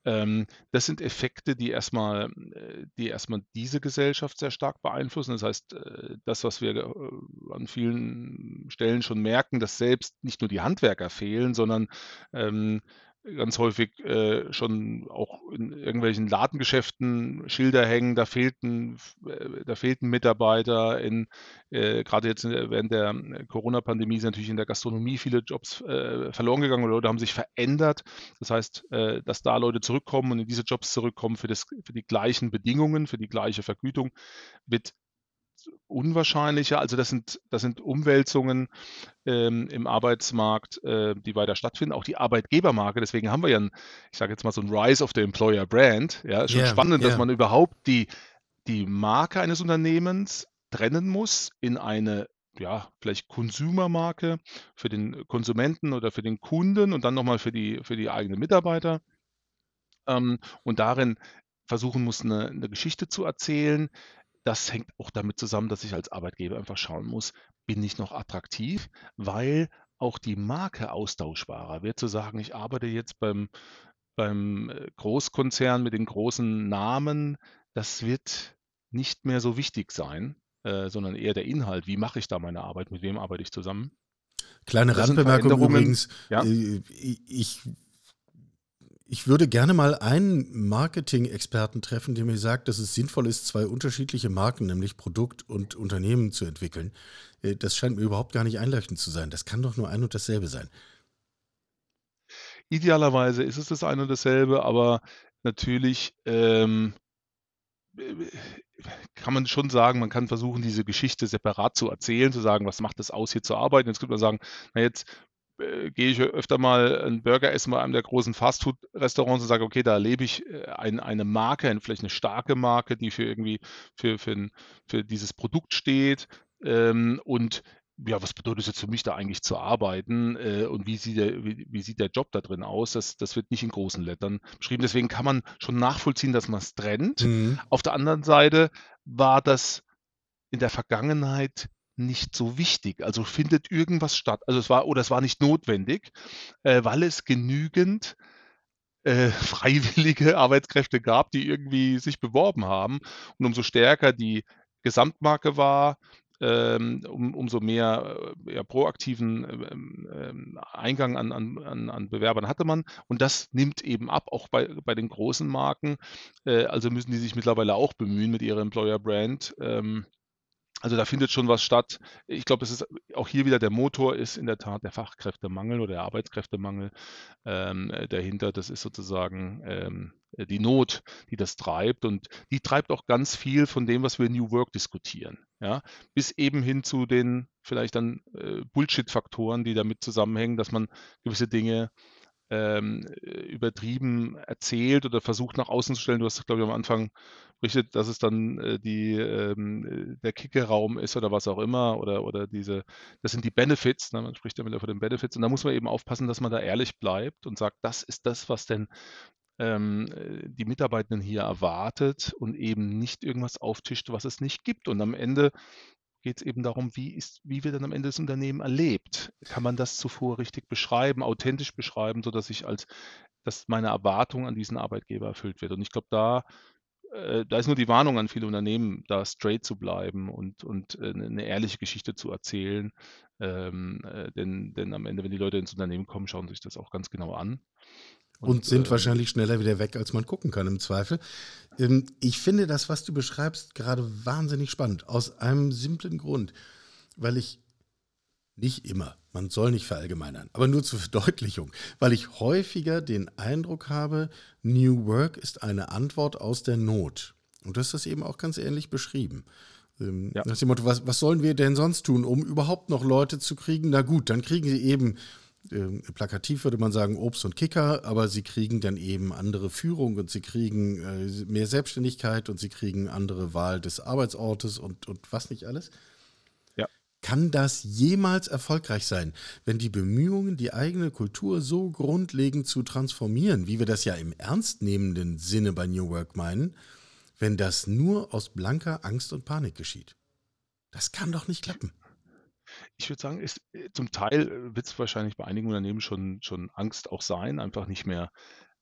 Ähm, 0.07 0.47
das 0.71 0.87
sind 0.87 1.01
Effekte, 1.01 1.57
die 1.57 1.71
erstmal, 1.71 2.31
äh, 2.53 2.87
die 2.99 3.09
erstmal 3.09 3.43
diese 3.55 3.81
Gesellschaft 3.81 4.39
sehr 4.39 4.51
stark 4.51 4.83
beeinflussen. 4.83 5.33
Das 5.33 5.43
heißt, 5.43 5.73
äh, 5.75 6.17
das, 6.25 6.45
was 6.45 6.61
wir 6.61 6.77
äh, 6.77 7.55
an 7.55 7.67
vielen 7.67 8.67
Stellen 8.69 9.03
schon 9.03 9.21
merken, 9.21 9.61
dass 9.61 9.79
selbst 9.79 10.15
nicht 10.23 10.41
nur 10.41 10.49
die 10.49 10.61
Handwerker 10.61 11.11
fehlen, 11.11 11.55
sondern 11.55 11.89
ähm, 12.33 12.83
ganz 13.25 13.59
häufig 13.59 13.99
äh, 14.01 14.53
schon 14.53 15.07
auch 15.09 15.41
in 15.53 15.73
irgendwelchen 15.73 16.29
Ladengeschäften 16.29 17.45
Schilder 17.49 17.87
hängen, 17.87 18.15
da 18.15 18.27
fehlten, 18.27 18.99
äh, 19.27 19.65
da 19.65 19.75
fehlten 19.75 20.09
Mitarbeiter. 20.09 21.01
In, 21.01 21.27
äh, 21.71 22.05
gerade 22.05 22.29
jetzt 22.29 22.45
während 22.45 22.93
der 22.93 23.15
Corona-Pandemie 23.49 24.19
sind 24.19 24.33
natürlich 24.33 24.51
in 24.51 24.57
der 24.57 24.67
Gastronomie 24.67 25.17
viele 25.17 25.39
Jobs 25.39 25.81
äh, 25.81 26.33
verloren 26.33 26.61
gegangen 26.61 26.85
oder 26.85 26.95
Leute 26.95 27.09
haben 27.09 27.19
sich 27.19 27.33
verändert. 27.33 28.03
Das 28.41 28.51
heißt, 28.51 28.85
äh, 28.91 29.23
dass 29.25 29.43
da 29.43 29.57
Leute 29.57 29.81
zurückkommen 29.81 30.33
und 30.33 30.41
in 30.41 30.47
diese 30.47 30.63
Jobs 30.63 30.93
zurückkommen 30.93 31.37
für, 31.37 31.47
das, 31.47 31.65
für 31.85 31.93
die 31.93 32.05
gleichen 32.05 32.51
Bedingungen, 32.51 33.07
für 33.07 33.19
die 33.19 33.29
gleiche 33.29 33.63
Vergütung, 33.63 34.11
wird 34.67 34.93
unwahrscheinlicher. 35.87 36.79
Also 36.79 36.97
das 36.97 37.09
sind, 37.09 37.41
das 37.51 37.63
sind 37.63 37.81
Umwälzungen 37.81 38.69
ähm, 39.27 39.69
im 39.69 39.87
Arbeitsmarkt, 39.87 40.83
äh, 40.85 41.15
die 41.15 41.35
weiter 41.35 41.57
stattfinden. 41.57 41.93
Auch 41.93 42.05
die 42.05 42.17
Arbeitgebermarke, 42.17 43.01
deswegen 43.01 43.31
haben 43.31 43.43
wir 43.43 43.51
ja, 43.51 43.59
ein, 43.59 43.71
ich 44.13 44.19
sage 44.19 44.33
jetzt 44.33 44.45
mal 44.45 44.53
so 44.53 44.61
ein 44.61 44.71
Rise 44.71 45.03
of 45.03 45.13
the 45.15 45.23
Employer 45.23 45.67
Brand. 45.67 46.23
Ja, 46.27 46.43
ist 46.43 46.53
schon 46.53 46.61
yeah, 46.61 46.71
spannend, 46.71 47.03
yeah. 47.03 47.11
dass 47.11 47.19
man 47.19 47.31
überhaupt 47.31 47.87
die, 47.87 48.09
die 48.67 48.87
Marke 48.87 49.41
eines 49.41 49.61
Unternehmens 49.61 50.47
trennen 50.71 51.09
muss 51.09 51.51
in 51.61 51.77
eine 51.77 52.27
ja, 52.59 52.89
vielleicht 53.01 53.29
Consumer-Marke 53.29 54.39
für 54.77 54.89
den 54.89 55.27
Konsumenten 55.27 55.93
oder 55.93 56.11
für 56.11 56.23
den 56.23 56.41
Kunden 56.41 56.93
und 56.93 57.05
dann 57.05 57.15
nochmal 57.15 57.39
für 57.39 57.53
die, 57.53 57.81
für 57.83 57.97
die 57.97 58.11
eigenen 58.11 58.39
Mitarbeiter. 58.39 59.01
Ähm, 60.07 60.39
und 60.63 60.79
darin 60.79 61.17
versuchen 61.67 62.05
muss, 62.05 62.23
eine, 62.23 62.49
eine 62.49 62.69
Geschichte 62.69 63.09
zu 63.09 63.25
erzählen, 63.25 63.89
das 64.45 64.73
hängt 64.73 64.89
auch 64.99 65.11
damit 65.11 65.39
zusammen, 65.39 65.69
dass 65.69 65.85
ich 65.85 65.95
als 65.95 66.13
Arbeitgeber 66.13 66.57
einfach 66.57 66.77
schauen 66.77 67.07
muss, 67.07 67.33
bin 67.67 67.83
ich 67.83 67.99
noch 67.99 68.13
attraktiv, 68.13 68.89
weil 69.17 69.69
auch 69.99 70.19
die 70.19 70.37
Marke 70.37 70.93
austauschbarer 70.93 71.83
wird. 71.83 71.99
Zu 71.99 72.07
sagen, 72.09 72.39
ich 72.39 72.55
arbeite 72.55 72.87
jetzt 72.87 73.19
beim, 73.19 73.49
beim 74.17 74.71
äh, 74.71 74.89
Großkonzern 74.97 75.83
mit 75.83 75.95
den 75.95 76.05
großen 76.05 76.69
Namen, 76.69 77.39
das 77.73 78.03
wird 78.03 78.57
nicht 78.91 79.25
mehr 79.25 79.41
so 79.41 79.57
wichtig 79.57 79.93
sein, 79.93 80.37
äh, 80.63 80.89
sondern 80.89 81.17
eher 81.17 81.35
der 81.35 81.47
Inhalt. 81.47 81.87
Wie 81.87 81.97
mache 81.97 82.19
ich 82.19 82.29
da 82.29 82.39
meine 82.39 82.63
Arbeit? 82.63 82.91
Mit 82.91 83.03
wem 83.03 83.19
arbeite 83.19 83.43
ich 83.43 83.51
zusammen? 83.51 83.93
Kleine 84.67 84.97
Randbemerkung 84.97 85.53
übrigens. 85.53 86.09
Ja? 86.29 86.43
Äh, 86.45 86.83
ich 86.89 87.61
ich 89.07 89.29
würde 89.29 89.49
gerne 89.49 89.75
mal 89.75 89.95
einen 89.95 90.69
Marketing-Experten 90.69 91.83
treffen, 91.83 92.15
der 92.15 92.25
mir 92.25 92.39
sagt, 92.39 92.69
dass 92.69 92.79
es 92.79 92.95
sinnvoll 92.95 93.27
ist, 93.27 93.47
zwei 93.47 93.67
unterschiedliche 93.67 94.31
Marken, 94.31 94.67
nämlich 94.67 94.97
Produkt 94.97 95.49
und 95.49 95.75
Unternehmen, 95.75 96.33
zu 96.33 96.47
entwickeln. 96.47 96.93
Äh, 97.43 97.57
das 97.57 97.77
scheint 97.77 97.97
mir 97.97 98.03
überhaupt 98.03 98.33
gar 98.33 98.45
nicht 98.45 98.59
einleuchtend 98.59 98.99
zu 98.99 99.11
sein. 99.11 99.31
Das 99.31 99.45
kann 99.45 99.63
doch 99.63 99.77
nur 99.77 99.89
ein 99.89 100.03
und 100.03 100.15
dasselbe 100.15 100.49
sein. 100.49 100.71
Idealerweise 102.71 103.43
ist 103.43 103.59
es 103.59 103.67
das 103.67 103.85
eine 103.85 104.03
und 104.03 104.09
dasselbe, 104.09 104.65
aber 104.65 105.01
natürlich 105.43 106.15
ähm, 106.25 106.95
kann 109.15 109.35
man 109.35 109.47
schon 109.47 109.69
sagen, 109.71 110.01
man 110.01 110.09
kann 110.09 110.29
versuchen, 110.29 110.63
diese 110.63 110.85
Geschichte 110.85 111.27
separat 111.27 111.77
zu 111.77 111.91
erzählen, 111.91 112.33
zu 112.33 112.41
sagen, 112.41 112.67
was 112.67 112.81
macht 112.81 112.99
es 113.01 113.11
aus, 113.11 113.33
hier 113.33 113.43
zu 113.43 113.55
arbeiten. 113.55 113.89
Jetzt 113.89 114.01
könnte 114.01 114.13
man 114.13 114.19
sagen, 114.19 114.39
na 114.73 114.81
jetzt 114.81 115.05
äh, 115.59 115.91
gehe 115.91 116.11
ich 116.11 116.21
öfter 116.21 116.59
mal 116.59 117.03
einen 117.03 117.23
Burger 117.23 117.53
essen 117.53 117.71
bei 117.71 117.83
einem 117.83 117.93
der 117.93 118.03
großen 118.03 118.35
Fastfood-Restaurants 118.35 119.43
und 119.43 119.49
sage, 119.49 119.65
okay, 119.65 119.83
da 119.83 119.93
erlebe 119.95 120.25
ich 120.25 120.45
äh, 120.47 120.67
ein, 120.67 121.01
eine 121.01 121.25
Marke, 121.25 121.77
vielleicht 121.81 122.03
eine 122.03 122.11
starke 122.11 122.55
Marke, 122.55 122.97
die 122.97 123.11
für 123.11 123.25
irgendwie 123.25 123.61
für, 123.97 124.19
für, 124.19 124.49
für 124.87 125.05
dieses 125.05 125.33
Produkt 125.33 125.75
steht. 125.75 126.29
Ähm, 126.65 127.21
und 127.25 127.63
ja, 127.97 128.21
was 128.21 128.35
bedeutet 128.35 128.61
es 128.61 128.67
jetzt 128.67 128.81
für 128.81 128.89
mich 128.89 129.03
da 129.05 129.15
eigentlich 129.15 129.43
zu 129.43 129.57
arbeiten 129.57 130.37
äh, 130.37 130.67
und 130.67 130.87
wie 130.87 130.97
sieht, 130.97 131.17
der, 131.17 131.45
wie, 131.45 131.67
wie, 131.71 131.83
sieht 131.83 132.01
der 132.01 132.11
Job 132.11 132.33
da 132.33 132.41
drin 132.41 132.63
aus? 132.63 132.93
Das, 132.93 133.17
das 133.17 133.37
wird 133.37 133.51
nicht 133.51 133.63
in 133.63 133.69
großen 133.69 134.03
Lettern 134.03 134.41
beschrieben. 134.59 134.83
Deswegen 134.83 135.09
kann 135.09 135.25
man 135.25 135.43
schon 135.61 135.77
nachvollziehen, 135.77 136.33
dass 136.33 136.49
man 136.49 136.59
es 136.59 136.75
trennt. 136.75 137.23
Mhm. 137.23 137.61
Auf 137.71 137.83
der 137.83 137.93
anderen 137.93 138.25
Seite 138.25 138.71
war 139.05 139.41
das 139.43 139.85
in 140.51 140.59
der 140.59 140.71
Vergangenheit 140.71 141.69
nicht 141.97 142.35
so 142.35 142.59
wichtig. 142.59 143.03
Also 143.05 143.25
findet 143.25 143.71
irgendwas 143.71 144.17
statt. 144.17 144.43
Also 144.47 144.61
es 144.61 144.71
war 144.71 144.87
oder 144.87 145.01
es 145.01 145.11
war 145.11 145.21
nicht 145.21 145.41
notwendig, 145.41 146.11
äh, 146.63 146.83
weil 146.85 147.03
es 147.03 147.25
genügend 147.25 148.17
äh, 149.05 149.29
freiwillige 149.31 150.39
Arbeitskräfte 150.39 151.01
gab, 151.01 151.31
die 151.31 151.47
irgendwie 151.47 151.99
sich 151.99 152.21
beworben 152.21 152.65
haben. 152.65 153.01
Und 153.39 153.47
umso 153.47 153.63
stärker 153.63 154.13
die 154.13 154.45
Gesamtmarke 154.83 155.57
war, 155.57 155.99
ähm, 156.41 157.03
um, 157.09 157.35
umso 157.35 157.61
mehr 157.61 158.35
äh, 158.47 158.55
ja, 158.57 158.63
proaktiven 158.65 159.45
ähm, 159.49 160.09
ähm, 160.13 160.59
Eingang 160.73 161.17
an, 161.17 161.33
an, 161.33 161.91
an 161.91 162.11
Bewerbern 162.11 162.49
hatte 162.49 162.65
man. 162.65 162.85
Und 163.07 163.23
das 163.23 163.49
nimmt 163.53 163.83
eben 163.83 164.11
ab, 164.11 164.27
auch 164.31 164.49
bei, 164.49 164.69
bei 164.85 164.95
den 164.95 165.09
großen 165.09 165.47
Marken. 165.47 165.97
Äh, 166.45 166.65
also 166.67 166.91
müssen 166.91 167.13
die 167.13 167.19
sich 167.19 167.37
mittlerweile 167.37 167.75
auch 167.75 167.93
bemühen 167.93 168.31
mit 168.31 168.43
ihrer 168.43 168.61
Employer 168.61 168.99
Brand. 168.99 169.55
Ähm, 169.61 170.07
also 170.85 170.99
da 170.99 171.07
findet 171.07 171.31
schon 171.31 171.49
was 171.49 171.63
statt. 171.63 171.99
Ich 172.27 172.45
glaube, 172.45 172.63
es 172.63 172.71
ist 172.71 172.87
auch 173.15 173.27
hier 173.27 173.47
wieder 173.47 173.59
der 173.59 173.71
Motor 173.71 174.17
ist 174.17 174.37
in 174.37 174.45
der 174.45 174.59
Tat 174.59 174.83
der 174.83 174.91
Fachkräftemangel 174.91 175.81
oder 175.81 175.95
der 175.95 176.03
Arbeitskräftemangel 176.03 176.91
ähm, 177.47 177.91
äh, 177.91 178.07
dahinter. 178.07 178.53
Das 178.53 178.69
ist 178.69 178.83
sozusagen 178.83 179.63
ähm, 179.65 180.13
die 180.37 180.59
Not, 180.59 181.03
die 181.31 181.37
das 181.37 181.57
treibt 181.57 182.05
und 182.05 182.27
die 182.53 182.61
treibt 182.61 182.91
auch 182.91 183.07
ganz 183.07 183.35
viel 183.35 183.67
von 183.67 183.87
dem, 183.87 184.03
was 184.03 184.19
wir 184.19 184.29
New 184.29 184.51
Work 184.51 184.73
diskutieren. 184.73 185.39
Ja, 185.59 185.81
bis 186.13 186.33
eben 186.33 186.63
hin 186.63 186.83
zu 186.83 187.07
den 187.07 187.49
vielleicht 187.63 187.95
dann 187.95 188.21
äh, 188.37 188.61
Bullshit-Faktoren, 188.75 189.65
die 189.65 189.73
damit 189.73 190.05
zusammenhängen, 190.05 190.59
dass 190.59 190.71
man 190.71 190.89
gewisse 191.23 191.49
Dinge 191.49 191.91
ähm, 192.51 193.07
übertrieben 193.23 194.37
erzählt 194.37 195.07
oder 195.07 195.21
versucht 195.21 195.57
nach 195.57 195.69
außen 195.69 195.95
zu 195.95 196.03
stellen. 196.03 196.21
Du 196.21 196.27
hast, 196.27 196.47
glaube 196.47 196.63
ich, 196.63 196.69
am 196.69 196.75
Anfang 196.75 197.11
berichtet, 197.61 197.95
dass 197.95 198.09
es 198.09 198.19
dann 198.19 198.59
äh, 198.59 198.79
die, 198.79 199.15
ähm, 199.15 200.19
der 200.23 200.33
Kicke-Raum 200.33 200.99
ist 200.99 201.17
oder 201.17 201.31
was 201.31 201.49
auch 201.49 201.59
immer 201.59 201.99
oder, 201.99 202.25
oder 202.25 202.47
diese, 202.47 202.85
das 203.23 203.33
sind 203.33 203.45
die 203.45 203.51
Benefits, 203.51 204.13
ne? 204.13 204.23
man 204.23 204.35
spricht 204.35 204.59
damit 204.59 204.79
von 204.79 204.89
den 204.89 204.99
Benefits 204.99 205.37
und 205.37 205.43
da 205.43 205.49
muss 205.49 205.65
man 205.65 205.75
eben 205.75 205.89
aufpassen, 205.89 206.29
dass 206.29 206.41
man 206.41 206.53
da 206.53 206.61
ehrlich 206.61 206.99
bleibt 206.99 207.47
und 207.47 207.59
sagt, 207.59 207.79
das 207.83 208.03
ist 208.03 208.27
das, 208.27 208.49
was 208.49 208.67
denn 208.67 208.87
ähm, 209.59 210.09
die 210.47 210.65
Mitarbeitenden 210.65 211.21
hier 211.21 211.43
erwartet 211.43 212.33
und 212.39 212.55
eben 212.57 212.99
nicht 212.99 213.25
irgendwas 213.25 213.57
auftischt, 213.57 214.11
was 214.11 214.25
es 214.25 214.41
nicht 214.41 214.65
gibt. 214.65 214.89
Und 214.89 215.01
am 215.01 215.15
Ende 215.15 215.53
geht 216.25 216.39
es 216.39 216.47
eben 216.47 216.63
darum, 216.63 216.97
wie, 216.97 217.15
ist, 217.15 217.41
wie 217.45 217.63
wird 217.63 217.75
dann 217.75 217.85
am 217.85 217.93
Ende 217.93 218.09
das 218.09 218.19
Unternehmen 218.19 218.61
erlebt? 218.61 219.33
Kann 219.45 219.63
man 219.63 219.77
das 219.77 219.99
zuvor 219.99 220.39
richtig 220.39 220.69
beschreiben, 220.69 221.23
authentisch 221.23 221.75
beschreiben, 221.75 222.23
sodass 222.23 222.51
ich 222.51 222.67
als, 222.67 222.87
dass 223.45 223.69
meine 223.69 223.89
Erwartung 223.89 224.47
an 224.47 224.55
diesen 224.57 224.79
Arbeitgeber 224.79 225.29
erfüllt 225.29 225.63
wird? 225.63 225.73
Und 225.73 225.83
ich 225.83 225.91
glaube, 225.91 226.09
da, 226.11 226.43
äh, 227.13 227.45
da 227.47 227.59
ist 227.59 227.67
nur 227.67 227.77
die 227.77 227.89
Warnung 227.89 228.19
an 228.19 228.29
viele 228.29 228.47
Unternehmen, 228.47 229.05
da 229.07 229.25
straight 229.25 229.65
zu 229.65 229.77
bleiben 229.77 230.31
und, 230.31 230.65
und 230.65 230.99
äh, 230.99 231.11
eine 231.11 231.45
ehrliche 231.45 231.79
Geschichte 231.79 232.15
zu 232.15 232.33
erzählen. 232.33 232.91
Ähm, 233.41 234.01
äh, 234.05 234.33
denn, 234.33 234.73
denn 234.75 234.95
am 234.95 235.07
Ende, 235.07 235.25
wenn 235.25 235.31
die 235.31 235.37
Leute 235.37 235.59
ins 235.59 235.73
Unternehmen 235.73 236.07
kommen, 236.07 236.27
schauen 236.27 236.49
sich 236.49 236.61
das 236.61 236.79
auch 236.79 236.91
ganz 236.91 237.11
genau 237.11 237.35
an. 237.35 237.61
Und, 238.45 238.57
und 238.57 238.65
sind 238.65 238.87
äh, 238.87 238.91
wahrscheinlich 238.91 239.29
schneller 239.29 239.61
wieder 239.61 239.79
weg, 239.79 239.97
als 239.97 240.13
man 240.13 240.27
gucken 240.27 240.51
kann, 240.51 240.67
im 240.67 240.81
Zweifel. 240.81 241.19
Ähm, 241.79 242.07
ich 242.21 242.39
finde 242.39 242.67
das, 242.67 242.89
was 242.89 243.05
du 243.05 243.13
beschreibst, 243.13 243.75
gerade 243.75 244.11
wahnsinnig 244.25 244.71
spannend. 244.71 245.09
Aus 245.09 245.39
einem 245.39 245.73
simplen 245.73 246.19
Grund. 246.19 246.53
Weil 247.17 247.37
ich 247.37 247.61
nicht 248.57 248.87
immer, 248.87 249.17
man 249.33 249.51
soll 249.51 249.73
nicht 249.73 249.87
verallgemeinern, 249.87 250.49
aber 250.53 250.69
nur 250.69 250.83
zur 250.83 251.01
Verdeutlichung, 251.01 251.73
weil 251.99 252.13
ich 252.13 252.39
häufiger 252.39 253.01
den 253.01 253.29
Eindruck 253.37 253.89
habe, 253.89 254.31
New 254.63 255.07
Work 255.07 255.37
ist 255.37 255.63
eine 255.63 255.91
Antwort 255.91 256.41
aus 256.41 256.63
der 256.63 256.77
Not. 256.77 257.35
Und 257.65 257.77
du 257.77 257.81
hast 257.81 257.95
das 257.95 258.07
eben 258.07 258.23
auch 258.23 258.39
ganz 258.39 258.59
ähnlich 258.59 258.91
beschrieben. 258.91 259.45
Ähm, 260.01 260.33
ja. 260.35 260.43
Nach 260.45 260.57
dem 260.57 260.69
Motto, 260.69 260.85
was, 260.85 261.07
was 261.07 261.19
sollen 261.19 261.43
wir 261.43 261.55
denn 261.55 261.77
sonst 261.77 262.05
tun, 262.05 262.25
um 262.25 262.43
überhaupt 262.43 262.91
noch 262.91 263.05
Leute 263.05 263.39
zu 263.39 263.57
kriegen? 263.57 263.91
Na 263.91 264.03
gut, 264.03 264.31
dann 264.31 264.43
kriegen 264.43 264.69
sie 264.69 264.83
eben 264.83 265.17
plakativ 265.69 266.65
würde 266.65 266.79
man 266.79 266.93
sagen 266.93 267.17
Obst 267.17 267.45
und 267.45 267.57
Kicker, 267.57 268.05
aber 268.05 268.29
sie 268.29 268.43
kriegen 268.43 268.81
dann 268.81 268.97
eben 268.97 269.33
andere 269.33 269.71
Führung 269.71 270.17
und 270.17 270.31
sie 270.31 270.43
kriegen 270.43 271.03
äh, 271.03 271.45
mehr 271.47 271.67
Selbstständigkeit 271.67 272.49
und 272.49 272.61
sie 272.61 272.69
kriegen 272.69 273.09
andere 273.09 273.55
Wahl 273.55 273.81
des 273.81 274.01
Arbeitsortes 274.01 274.79
und, 274.79 275.09
und 275.09 275.33
was 275.33 275.51
nicht 275.51 275.65
alles. 275.65 275.91
Ja. 276.77 276.87
Kann 277.23 277.51
das 277.51 277.83
jemals 277.83 278.49
erfolgreich 278.49 279.07
sein, 279.07 279.33
wenn 279.65 279.79
die 279.79 279.89
Bemühungen, 279.89 280.57
die 280.59 280.75
eigene 280.75 281.11
Kultur 281.11 281.63
so 281.63 281.91
grundlegend 281.91 282.67
zu 282.67 282.83
transformieren, 282.83 283.67
wie 283.67 283.79
wir 283.79 283.87
das 283.87 284.05
ja 284.05 284.15
im 284.15 284.35
ernstnehmenden 284.35 285.39
Sinne 285.39 285.73
bei 285.73 285.87
New 285.87 286.11
Work 286.11 286.37
meinen, 286.37 286.75
wenn 287.39 287.57
das 287.57 287.87
nur 287.87 288.35
aus 288.35 288.51
blanker 288.51 289.05
Angst 289.05 289.33
und 289.33 289.47
Panik 289.47 289.77
geschieht? 289.77 290.15
Das 290.91 291.11
kann 291.11 291.33
doch 291.33 291.49
nicht 291.49 291.63
klappen. 291.63 291.93
Ich 292.97 293.09
würde 293.11 293.21
sagen, 293.21 293.41
ist, 293.41 293.61
äh, 293.73 293.91
zum 293.93 294.11
Teil 294.11 294.49
äh, 294.49 294.77
wird 294.77 294.87
es 294.87 294.99
wahrscheinlich 294.99 295.37
bei 295.37 295.45
einigen 295.45 295.69
Unternehmen 295.69 296.01
schon, 296.01 296.39
schon 296.43 296.71
Angst 296.75 297.11
auch 297.11 297.23
sein, 297.23 297.59
einfach 297.59 297.87
nicht 297.87 298.07
mehr 298.07 298.31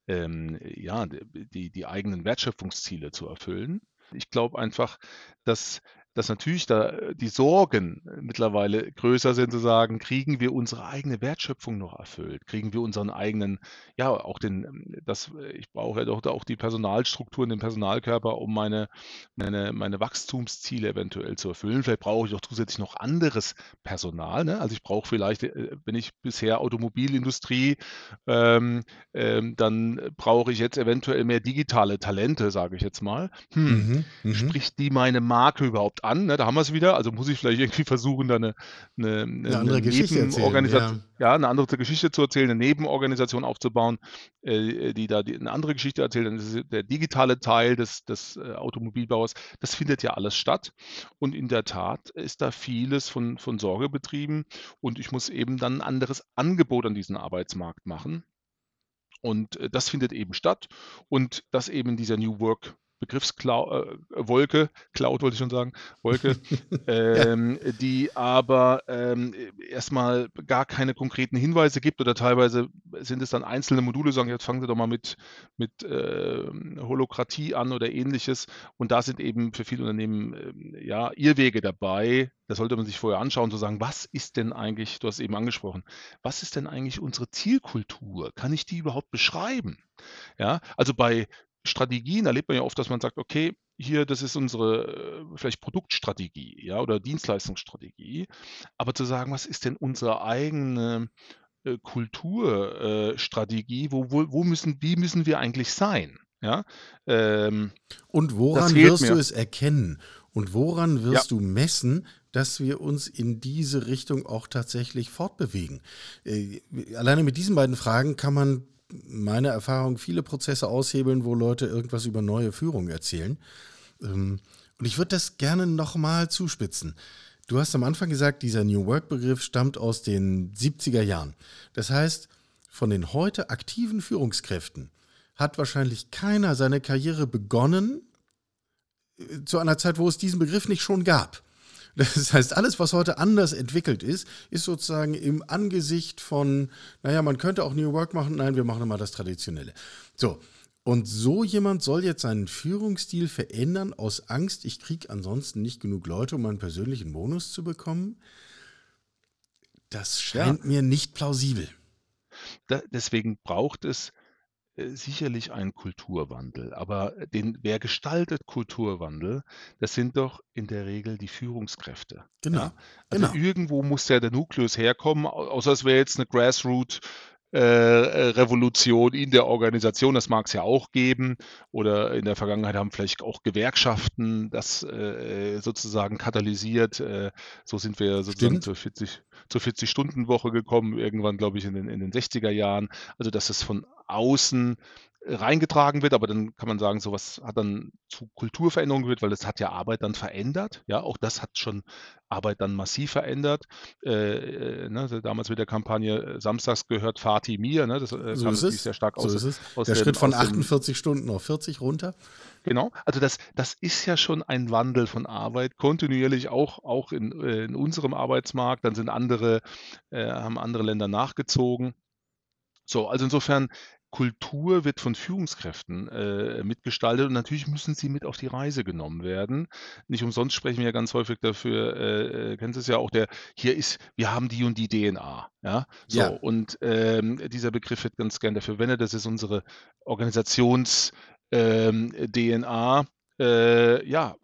ähm, 0.09 0.59
ja, 0.62 1.07
die, 1.07 1.70
die 1.70 1.87
eigenen 1.87 2.25
Wertschöpfungsziele 2.25 3.12
zu 3.12 3.29
erfüllen. 3.29 3.81
Ich 4.12 4.31
glaube 4.31 4.59
einfach, 4.59 4.98
dass 5.44 5.81
dass 6.14 6.29
natürlich 6.29 6.66
da 6.66 6.92
die 7.14 7.29
Sorgen 7.29 8.03
mittlerweile 8.20 8.92
größer 8.92 9.35
sind, 9.35 9.51
zu 9.51 9.59
sagen, 9.59 9.98
kriegen 9.98 10.40
wir 10.40 10.53
unsere 10.53 10.87
eigene 10.87 11.20
Wertschöpfung 11.20 11.79
noch 11.79 11.98
erfüllt? 11.98 12.46
Kriegen 12.46 12.72
wir 12.72 12.81
unseren 12.81 13.11
eigenen, 13.11 13.59
ja, 13.96 14.11
auch 14.11 14.38
den, 14.38 15.01
das, 15.05 15.31
ich 15.55 15.70
brauche 15.72 16.01
ja 16.01 16.05
doch 16.05 16.22
auch 16.27 16.44
die 16.44 16.57
Personalstrukturen, 16.57 17.51
den 17.51 17.59
Personalkörper, 17.59 18.38
um 18.38 18.53
meine, 18.53 18.88
meine, 19.37 19.72
meine 19.72 20.01
Wachstumsziele 20.01 20.88
eventuell 20.88 21.37
zu 21.37 21.48
erfüllen. 21.48 21.83
Vielleicht 21.83 22.01
brauche 22.01 22.29
ich 22.29 22.35
auch 22.35 22.40
zusätzlich 22.40 22.79
noch 22.79 22.96
anderes 22.96 23.55
Personal. 23.83 24.44
Ne? 24.44 24.61
Also 24.61 24.75
ich 24.75 24.83
brauche 24.83 25.09
vielleicht, 25.09 25.44
äh, 25.44 25.77
wenn 25.85 25.94
ich 25.94 26.12
bisher 26.22 26.61
Automobilindustrie, 26.61 27.77
ähm, 28.27 28.83
ähm, 29.14 29.57
dann 29.57 30.01
brauche 30.16 30.53
ich 30.53 30.59
jetzt 30.59 30.79
eventuell 30.79 31.25
mehr 31.25 31.40
digitale 31.40 31.98
Talente, 31.98 32.51
sage 32.51 32.77
ich 32.77 32.83
jetzt 32.83 33.03
mal. 33.03 33.31
Hm, 33.53 33.64
mhm, 33.64 34.05
mhm. 34.22 34.35
spricht 34.35 34.79
die 34.79 34.90
meine 34.90 35.20
Marke 35.20 35.64
überhaupt 35.64 36.02
an? 36.03 36.27
Ne? 36.27 36.37
Da 36.37 36.47
haben 36.47 36.55
wir 36.55 36.61
es 36.61 36.73
wieder. 36.73 36.97
Also 36.97 37.12
muss 37.12 37.29
ich 37.29 37.38
vielleicht 37.38 37.61
irgendwie 37.61 37.85
versuchen, 37.85 38.29
da 38.29 38.37
eine, 38.37 38.55
eine, 38.97 39.23
eine, 39.23 39.57
andere 39.59 39.77
eine 39.77 39.83
Geschichte 39.83 40.19
erzählen, 40.19 40.67
ja. 40.67 41.01
ja. 41.19 41.35
eine 41.35 41.49
andere 41.49 41.77
Geschichte 41.77 42.11
zu 42.11 42.23
erzählen, 42.23 42.51
eine 42.51 42.59
Nebenorganisation 42.59 43.45
aufzubauen, 43.45 43.99
äh, 44.43 44.93
die 44.93 45.07
da 45.07 45.23
die, 45.23 45.35
eine 45.35 45.51
andere 45.51 45.75
Geschichte 45.75 46.03
erzählt. 46.03 46.27
Dann 46.27 46.37
ist 46.37 46.61
der 46.71 46.83
digitale 46.83 47.41
Teil 47.41 47.77
des, 47.77 48.05
des 48.05 48.37
äh, 48.37 48.55
Automobilbauers, 48.55 49.35
das 49.61 49.75
findet 49.75 50.03
ja 50.03 50.11
alles 50.11 50.37
statt. 50.37 50.73
Und 51.19 51.35
in 51.35 51.49
der 51.49 51.65
Tat 51.65 52.11
ist 52.11 52.43
da 52.43 52.51
vieles 52.51 53.09
von, 53.09 53.38
von 53.38 53.59
Sorge 53.59 53.88
betrieben 53.88 54.45
und 54.81 54.99
ich 54.99 55.12
muss 55.12 55.29
eben 55.29 55.57
dann 55.57 55.79
ein 55.79 55.81
anderes 55.81 56.23
Angebot 56.35 56.87
an 56.87 56.95
diesen 56.95 57.17
Arbeitsmarkt 57.17 57.87
machen. 57.87 58.25
Und 59.23 59.57
äh, 59.57 59.71
das 59.71 59.88
findet 59.88 60.12
eben 60.12 60.35
statt 60.35 60.69
und 61.09 61.45
das 61.51 61.69
eben 61.69 61.97
dieser 61.97 62.17
New 62.17 62.41
Work 62.41 62.77
Begriffswolke, 63.03 64.61
äh, 64.61 64.69
Cloud 64.93 65.23
wollte 65.23 65.35
ich 65.35 65.38
schon 65.38 65.51
sagen, 65.51 65.73
Wolke, 66.03 66.37
ähm, 66.87 67.59
ja. 67.62 67.73
die 67.73 68.15
aber 68.15 68.85
ähm, 68.87 69.35
erstmal 69.71 70.29
gar 70.47 70.65
keine 70.67 70.95
konkreten 70.95 71.37
Hinweise 71.37 71.81
gibt 71.81 72.01
oder 72.01 72.15
teilweise 72.15 72.69
sind 73.01 73.21
es 73.21 73.31
dann 73.31 73.43
einzelne 73.43 73.83
Module, 73.83 74.12
sagen, 74.12 74.29
jetzt 74.29 74.45
fangen 74.45 74.61
Sie 74.61 74.69
doch 74.69 74.77
mal 74.77 74.87
mit, 74.87 75.17
mit 75.57 75.83
äh, 75.83 76.45
Holokratie 76.79 77.57
an 77.57 77.73
oder 77.73 77.91
ähnliches. 77.91 78.47
Und 78.77 78.93
da 78.93 79.03
sind 79.03 79.19
eben 79.19 79.53
für 79.53 79.65
viele 79.65 79.83
Unternehmen 79.83 80.75
äh, 80.75 80.87
ja 80.87 81.11
Irrwege 81.17 81.61
dabei. 81.61 82.31
Da 82.47 82.55
sollte 82.55 82.77
man 82.77 82.87
sich 82.87 83.01
vorher 83.01 83.19
anschauen, 83.19 83.51
zu 83.51 83.57
sagen, 83.57 83.81
was 83.81 84.05
ist 84.05 84.37
denn 84.37 84.53
eigentlich, 84.53 85.01
du 85.01 85.09
hast 85.09 85.17
es 85.17 85.21
eben 85.21 85.35
angesprochen, 85.35 85.83
was 86.23 86.45
ist 86.45 86.55
denn 86.55 86.69
eigentlich 86.69 87.01
unsere 87.01 87.29
Zielkultur? 87.31 88.31
Kann 88.37 88.53
ich 88.53 88.65
die 88.65 88.79
überhaupt 88.79 89.11
beschreiben? 89.11 89.79
Ja, 90.38 90.61
also 90.77 90.95
bei 90.95 91.27
Strategien 91.64 92.27
erlebt 92.27 92.48
man 92.48 92.57
ja 92.57 92.62
oft, 92.62 92.79
dass 92.79 92.88
man 92.88 93.01
sagt, 93.01 93.18
okay, 93.18 93.55
hier, 93.79 94.07
das 94.07 94.22
ist 94.22 94.37
unsere 94.37 94.87
äh, 94.87 95.25
vielleicht 95.37 95.61
Produktstrategie, 95.61 96.64
ja, 96.66 96.81
oder 96.81 97.01
Dienstleistungsstrategie. 97.01 98.29
Aber 98.79 98.94
zu 98.94 99.05
sagen, 99.05 99.33
was 99.33 99.46
ist 99.46 99.64
denn 99.64 99.77
unsere 99.77 100.22
eigene 100.22 101.09
äh, 101.64 101.79
Kulturstrategie, 101.83 103.90
wo, 103.90 104.11
wo, 104.11 104.31
wo 104.31 104.44
müssen, 104.44 104.77
wie 104.81 104.96
müssen 104.96 105.25
wir 105.27 105.38
eigentlich 105.38 105.72
sein? 105.72 106.18
Ja, 106.40 106.64
ähm, 107.07 107.72
Und 108.09 108.37
woran 108.37 108.75
wirst 108.75 109.03
mir. 109.03 109.12
du 109.12 109.18
es 109.18 109.31
erkennen? 109.31 110.01
Und 110.33 110.55
woran 110.55 111.05
wirst 111.05 111.31
ja. 111.31 111.37
du 111.37 111.40
messen, 111.40 112.07
dass 112.33 112.59
wir 112.59 112.81
uns 112.81 113.07
in 113.07 113.40
diese 113.40 113.87
Richtung 113.87 114.27
auch 114.27 114.48
tatsächlich 114.48 115.11
fortbewegen? 115.11 115.83
Äh, 116.25 116.62
alleine 116.96 117.22
mit 117.22 117.37
diesen 117.37 117.55
beiden 117.55 117.77
Fragen 117.77 118.16
kann 118.16 118.35
man 118.35 118.66
meiner 119.09 119.51
Erfahrung 119.51 119.99
viele 119.99 120.23
Prozesse 120.23 120.69
aushebeln, 120.69 121.25
wo 121.25 121.35
Leute 121.35 121.67
irgendwas 121.67 122.07
über 122.07 122.23
neue 122.23 122.53
Führung 122.53 122.89
erzählen. 122.89 123.39
Ähm, 124.03 124.41
und 124.79 124.87
ich 124.87 124.99
würde 124.99 125.11
das 125.11 125.39
gerne 125.39 125.67
nochmal 125.67 126.31
zuspitzen. 126.31 126.95
Du 127.47 127.59
hast 127.59 127.75
am 127.75 127.85
Anfang 127.85 128.09
gesagt, 128.09 128.43
dieser 128.43 128.65
New 128.65 128.87
Work-Begriff 128.87 129.43
stammt 129.43 129.77
aus 129.77 130.03
den 130.03 130.53
70er 130.55 131.03
Jahren. 131.03 131.35
Das 131.73 131.91
heißt, 131.91 132.29
von 132.71 132.91
den 132.91 133.13
heute 133.13 133.51
aktiven 133.51 134.01
Führungskräften 134.01 134.91
hat 135.35 135.59
wahrscheinlich 135.59 136.11
keiner 136.11 136.55
seine 136.55 136.81
Karriere 136.81 137.27
begonnen 137.27 138.03
äh, 139.19 139.45
zu 139.45 139.59
einer 139.59 139.79
Zeit, 139.79 139.99
wo 139.99 140.09
es 140.09 140.19
diesen 140.19 140.39
Begriff 140.39 140.69
nicht 140.69 140.83
schon 140.83 141.05
gab. 141.05 141.43
Das 141.95 142.33
heißt, 142.33 142.57
alles, 142.57 142.79
was 142.79 142.93
heute 142.93 143.19
anders 143.19 143.53
entwickelt 143.53 144.03
ist, 144.03 144.27
ist 144.51 144.65
sozusagen 144.65 145.15
im 145.15 145.45
Angesicht 145.47 146.21
von, 146.21 146.71
naja, 147.03 147.23
man 147.23 147.39
könnte 147.39 147.65
auch 147.65 147.75
New 147.75 147.93
Work 147.93 148.15
machen, 148.15 148.37
nein, 148.37 148.57
wir 148.57 148.65
machen 148.65 148.87
mal 148.89 148.99
das 148.99 149.11
Traditionelle. 149.11 149.75
So. 150.17 150.41
Und 150.85 151.07
so 151.07 151.45
jemand 151.45 151.83
soll 151.83 152.03
jetzt 152.03 152.23
seinen 152.23 152.49
Führungsstil 152.49 153.29
verändern 153.29 153.93
aus 153.93 154.29
Angst, 154.29 154.65
ich 154.65 154.81
kriege 154.81 155.11
ansonsten 155.11 155.63
nicht 155.63 155.81
genug 155.81 156.07
Leute, 156.09 156.35
um 156.35 156.47
einen 156.47 156.59
persönlichen 156.59 157.13
Bonus 157.13 157.53
zu 157.53 157.63
bekommen. 157.63 158.17
Das 159.91 160.21
scheint 160.21 160.61
ja. 160.61 160.67
mir 160.67 160.83
nicht 160.83 161.15
plausibel. 161.15 161.69
Da, 162.67 162.83
deswegen 162.91 163.39
braucht 163.45 163.85
es 163.85 164.13
sicherlich 164.77 165.53
ein 165.53 165.75
Kulturwandel, 165.75 166.73
aber 166.75 167.13
den 167.33 167.59
wer 167.63 167.79
gestaltet 167.79 168.47
Kulturwandel? 168.47 169.43
Das 169.79 169.95
sind 169.95 170.17
doch 170.17 170.41
in 170.55 170.67
der 170.67 170.87
Regel 170.87 171.19
die 171.19 171.29
Führungskräfte, 171.29 172.25
Genau, 172.43 172.59
ja? 172.59 172.73
Also 173.11 173.33
genau. 173.33 173.45
irgendwo 173.45 173.83
muss 173.83 174.09
ja 174.09 174.21
der 174.21 174.31
Nukleus 174.31 174.79
herkommen, 174.79 175.27
außer 175.27 175.73
es 175.73 175.85
wäre 175.85 175.99
jetzt 175.99 176.19
eine 176.19 176.27
Grassroot 176.27 177.01
äh, 177.53 177.59
Revolution 177.59 179.12
in 179.12 179.31
der 179.31 179.47
Organisation, 179.47 180.15
das 180.15 180.29
mag 180.29 180.47
es 180.47 180.55
ja 180.55 180.62
auch 180.62 180.91
geben. 180.91 181.37
Oder 181.71 182.15
in 182.15 182.25
der 182.25 182.35
Vergangenheit 182.35 182.75
haben 182.75 182.91
vielleicht 182.91 183.23
auch 183.23 183.43
Gewerkschaften 183.43 184.51
das 184.51 184.83
äh, 184.83 185.59
sozusagen 185.61 186.19
katalysiert. 186.19 187.01
Äh, 187.01 187.31
so 187.65 187.79
sind 187.79 188.01
wir 188.01 188.23
sozusagen 188.23 188.62
zur 188.62 188.75
40, 188.75 189.23
zur 189.49 189.61
40-Stunden-Woche 189.61 190.51
gekommen, 190.51 190.99
irgendwann, 190.99 191.37
glaube 191.37 191.59
ich, 191.59 191.65
in 191.65 191.75
den, 191.75 191.88
in 191.88 192.01
den 192.01 192.11
60er 192.11 192.51
Jahren. 192.51 192.88
Also, 193.19 193.31
dass 193.31 193.51
es 193.51 193.62
von 193.62 193.87
außen 194.07 194.77
reingetragen 195.25 196.03
wird, 196.03 196.15
aber 196.15 196.27
dann 196.27 196.57
kann 196.57 196.69
man 196.69 196.79
sagen, 196.79 196.99
sowas 196.99 197.41
hat 197.45 197.57
dann 197.57 197.93
zu 198.09 198.29
Kulturveränderungen 198.35 199.05
geführt, 199.05 199.23
weil 199.23 199.33
es 199.33 199.47
hat 199.47 199.61
ja 199.61 199.71
Arbeit 199.71 200.03
dann 200.03 200.15
verändert. 200.15 200.83
Ja, 200.87 201.01
auch 201.01 201.17
das 201.17 201.43
hat 201.43 201.51
schon 201.55 201.83
Arbeit 202.29 202.61
dann 202.61 202.75
massiv 202.75 203.13
verändert. 203.13 203.67
Äh, 204.05 204.11
äh 204.11 204.89
ne, 204.89 205.21
damals 205.23 205.49
mit 205.49 205.59
der 205.59 205.67
Kampagne 205.67 206.19
äh, 206.19 206.41
Samstags 206.41 206.89
gehört 206.89 207.21
Fatih 207.21 207.59
mir, 207.59 207.87
ne, 207.87 208.01
das 208.01 208.11
äh, 208.13 208.35
so 208.35 208.47
kam 208.47 208.55
ist 208.55 208.83
sehr 208.83 208.95
stark 208.95 209.17
aus. 209.17 209.33
So 209.33 209.49
ist 209.49 209.61
aus 209.77 209.87
der 209.87 209.95
den, 209.95 210.03
Schritt 210.03 210.17
von 210.17 210.35
48 210.35 210.97
Stunden 210.97 211.31
auf 211.31 211.45
40 211.45 211.81
runter. 211.81 212.15
Genau, 212.65 212.91
also 213.05 213.21
das, 213.21 213.39
das 213.55 213.75
ist 213.75 214.07
ja 214.07 214.17
schon 214.17 214.43
ein 214.43 214.71
Wandel 214.71 215.07
von 215.07 215.27
Arbeit, 215.27 215.77
kontinuierlich 215.77 216.49
auch, 216.49 216.83
auch 216.83 217.13
in, 217.13 217.41
äh, 217.43 217.65
in 217.65 217.77
unserem 217.77 218.15
Arbeitsmarkt. 218.15 218.85
Dann 218.85 218.95
sind 218.95 219.09
andere, 219.09 219.61
äh, 220.11 220.27
haben 220.27 220.59
andere 220.59 220.83
Länder 220.83 221.07
nachgezogen. 221.07 221.95
So, 222.85 223.09
also 223.09 223.25
insofern 223.25 223.69
Kultur 224.12 224.85
wird 224.85 225.01
von 225.01 225.14
Führungskräften 225.14 226.09
äh, 226.09 226.62
mitgestaltet 226.62 227.27
und 227.27 227.33
natürlich 227.33 227.66
müssen 227.66 227.94
sie 227.94 228.11
mit 228.11 228.27
auf 228.27 228.37
die 228.37 228.46
Reise 228.46 228.85
genommen 228.85 229.25
werden. 229.25 229.68
Nicht 230.07 230.22
umsonst 230.22 230.55
sprechen 230.55 230.79
wir 230.79 230.85
ja 230.85 230.92
ganz 230.92 231.14
häufig 231.14 231.38
dafür, 231.40 231.96
äh, 231.96 232.53
äh 232.53 232.57
kennen 232.59 232.75
Sie 232.75 232.81
es 232.81 232.87
ja 232.87 232.98
auch, 232.98 233.11
der 233.11 233.27
hier 233.57 233.75
ist, 233.75 233.98
wir 234.14 234.33
haben 234.33 234.48
die 234.48 234.64
und 234.64 234.77
die 234.77 234.88
DNA. 234.88 235.48
Ja, 235.62 235.87
so 236.07 236.20
ja. 236.20 236.29
und 236.29 236.77
ähm, 236.83 237.40
dieser 237.48 237.70
Begriff 237.70 238.05
wird 238.05 238.18
ganz 238.18 238.38
gern 238.38 238.55
dafür 238.55 238.75
verwendet. 238.75 239.01
Das 239.01 239.14
ist 239.14 239.25
unsere 239.25 239.64
Organisations-DNA. 240.05 243.01
Ähm, 243.01 243.07
äh, 243.40 244.07
ja, 244.07 244.37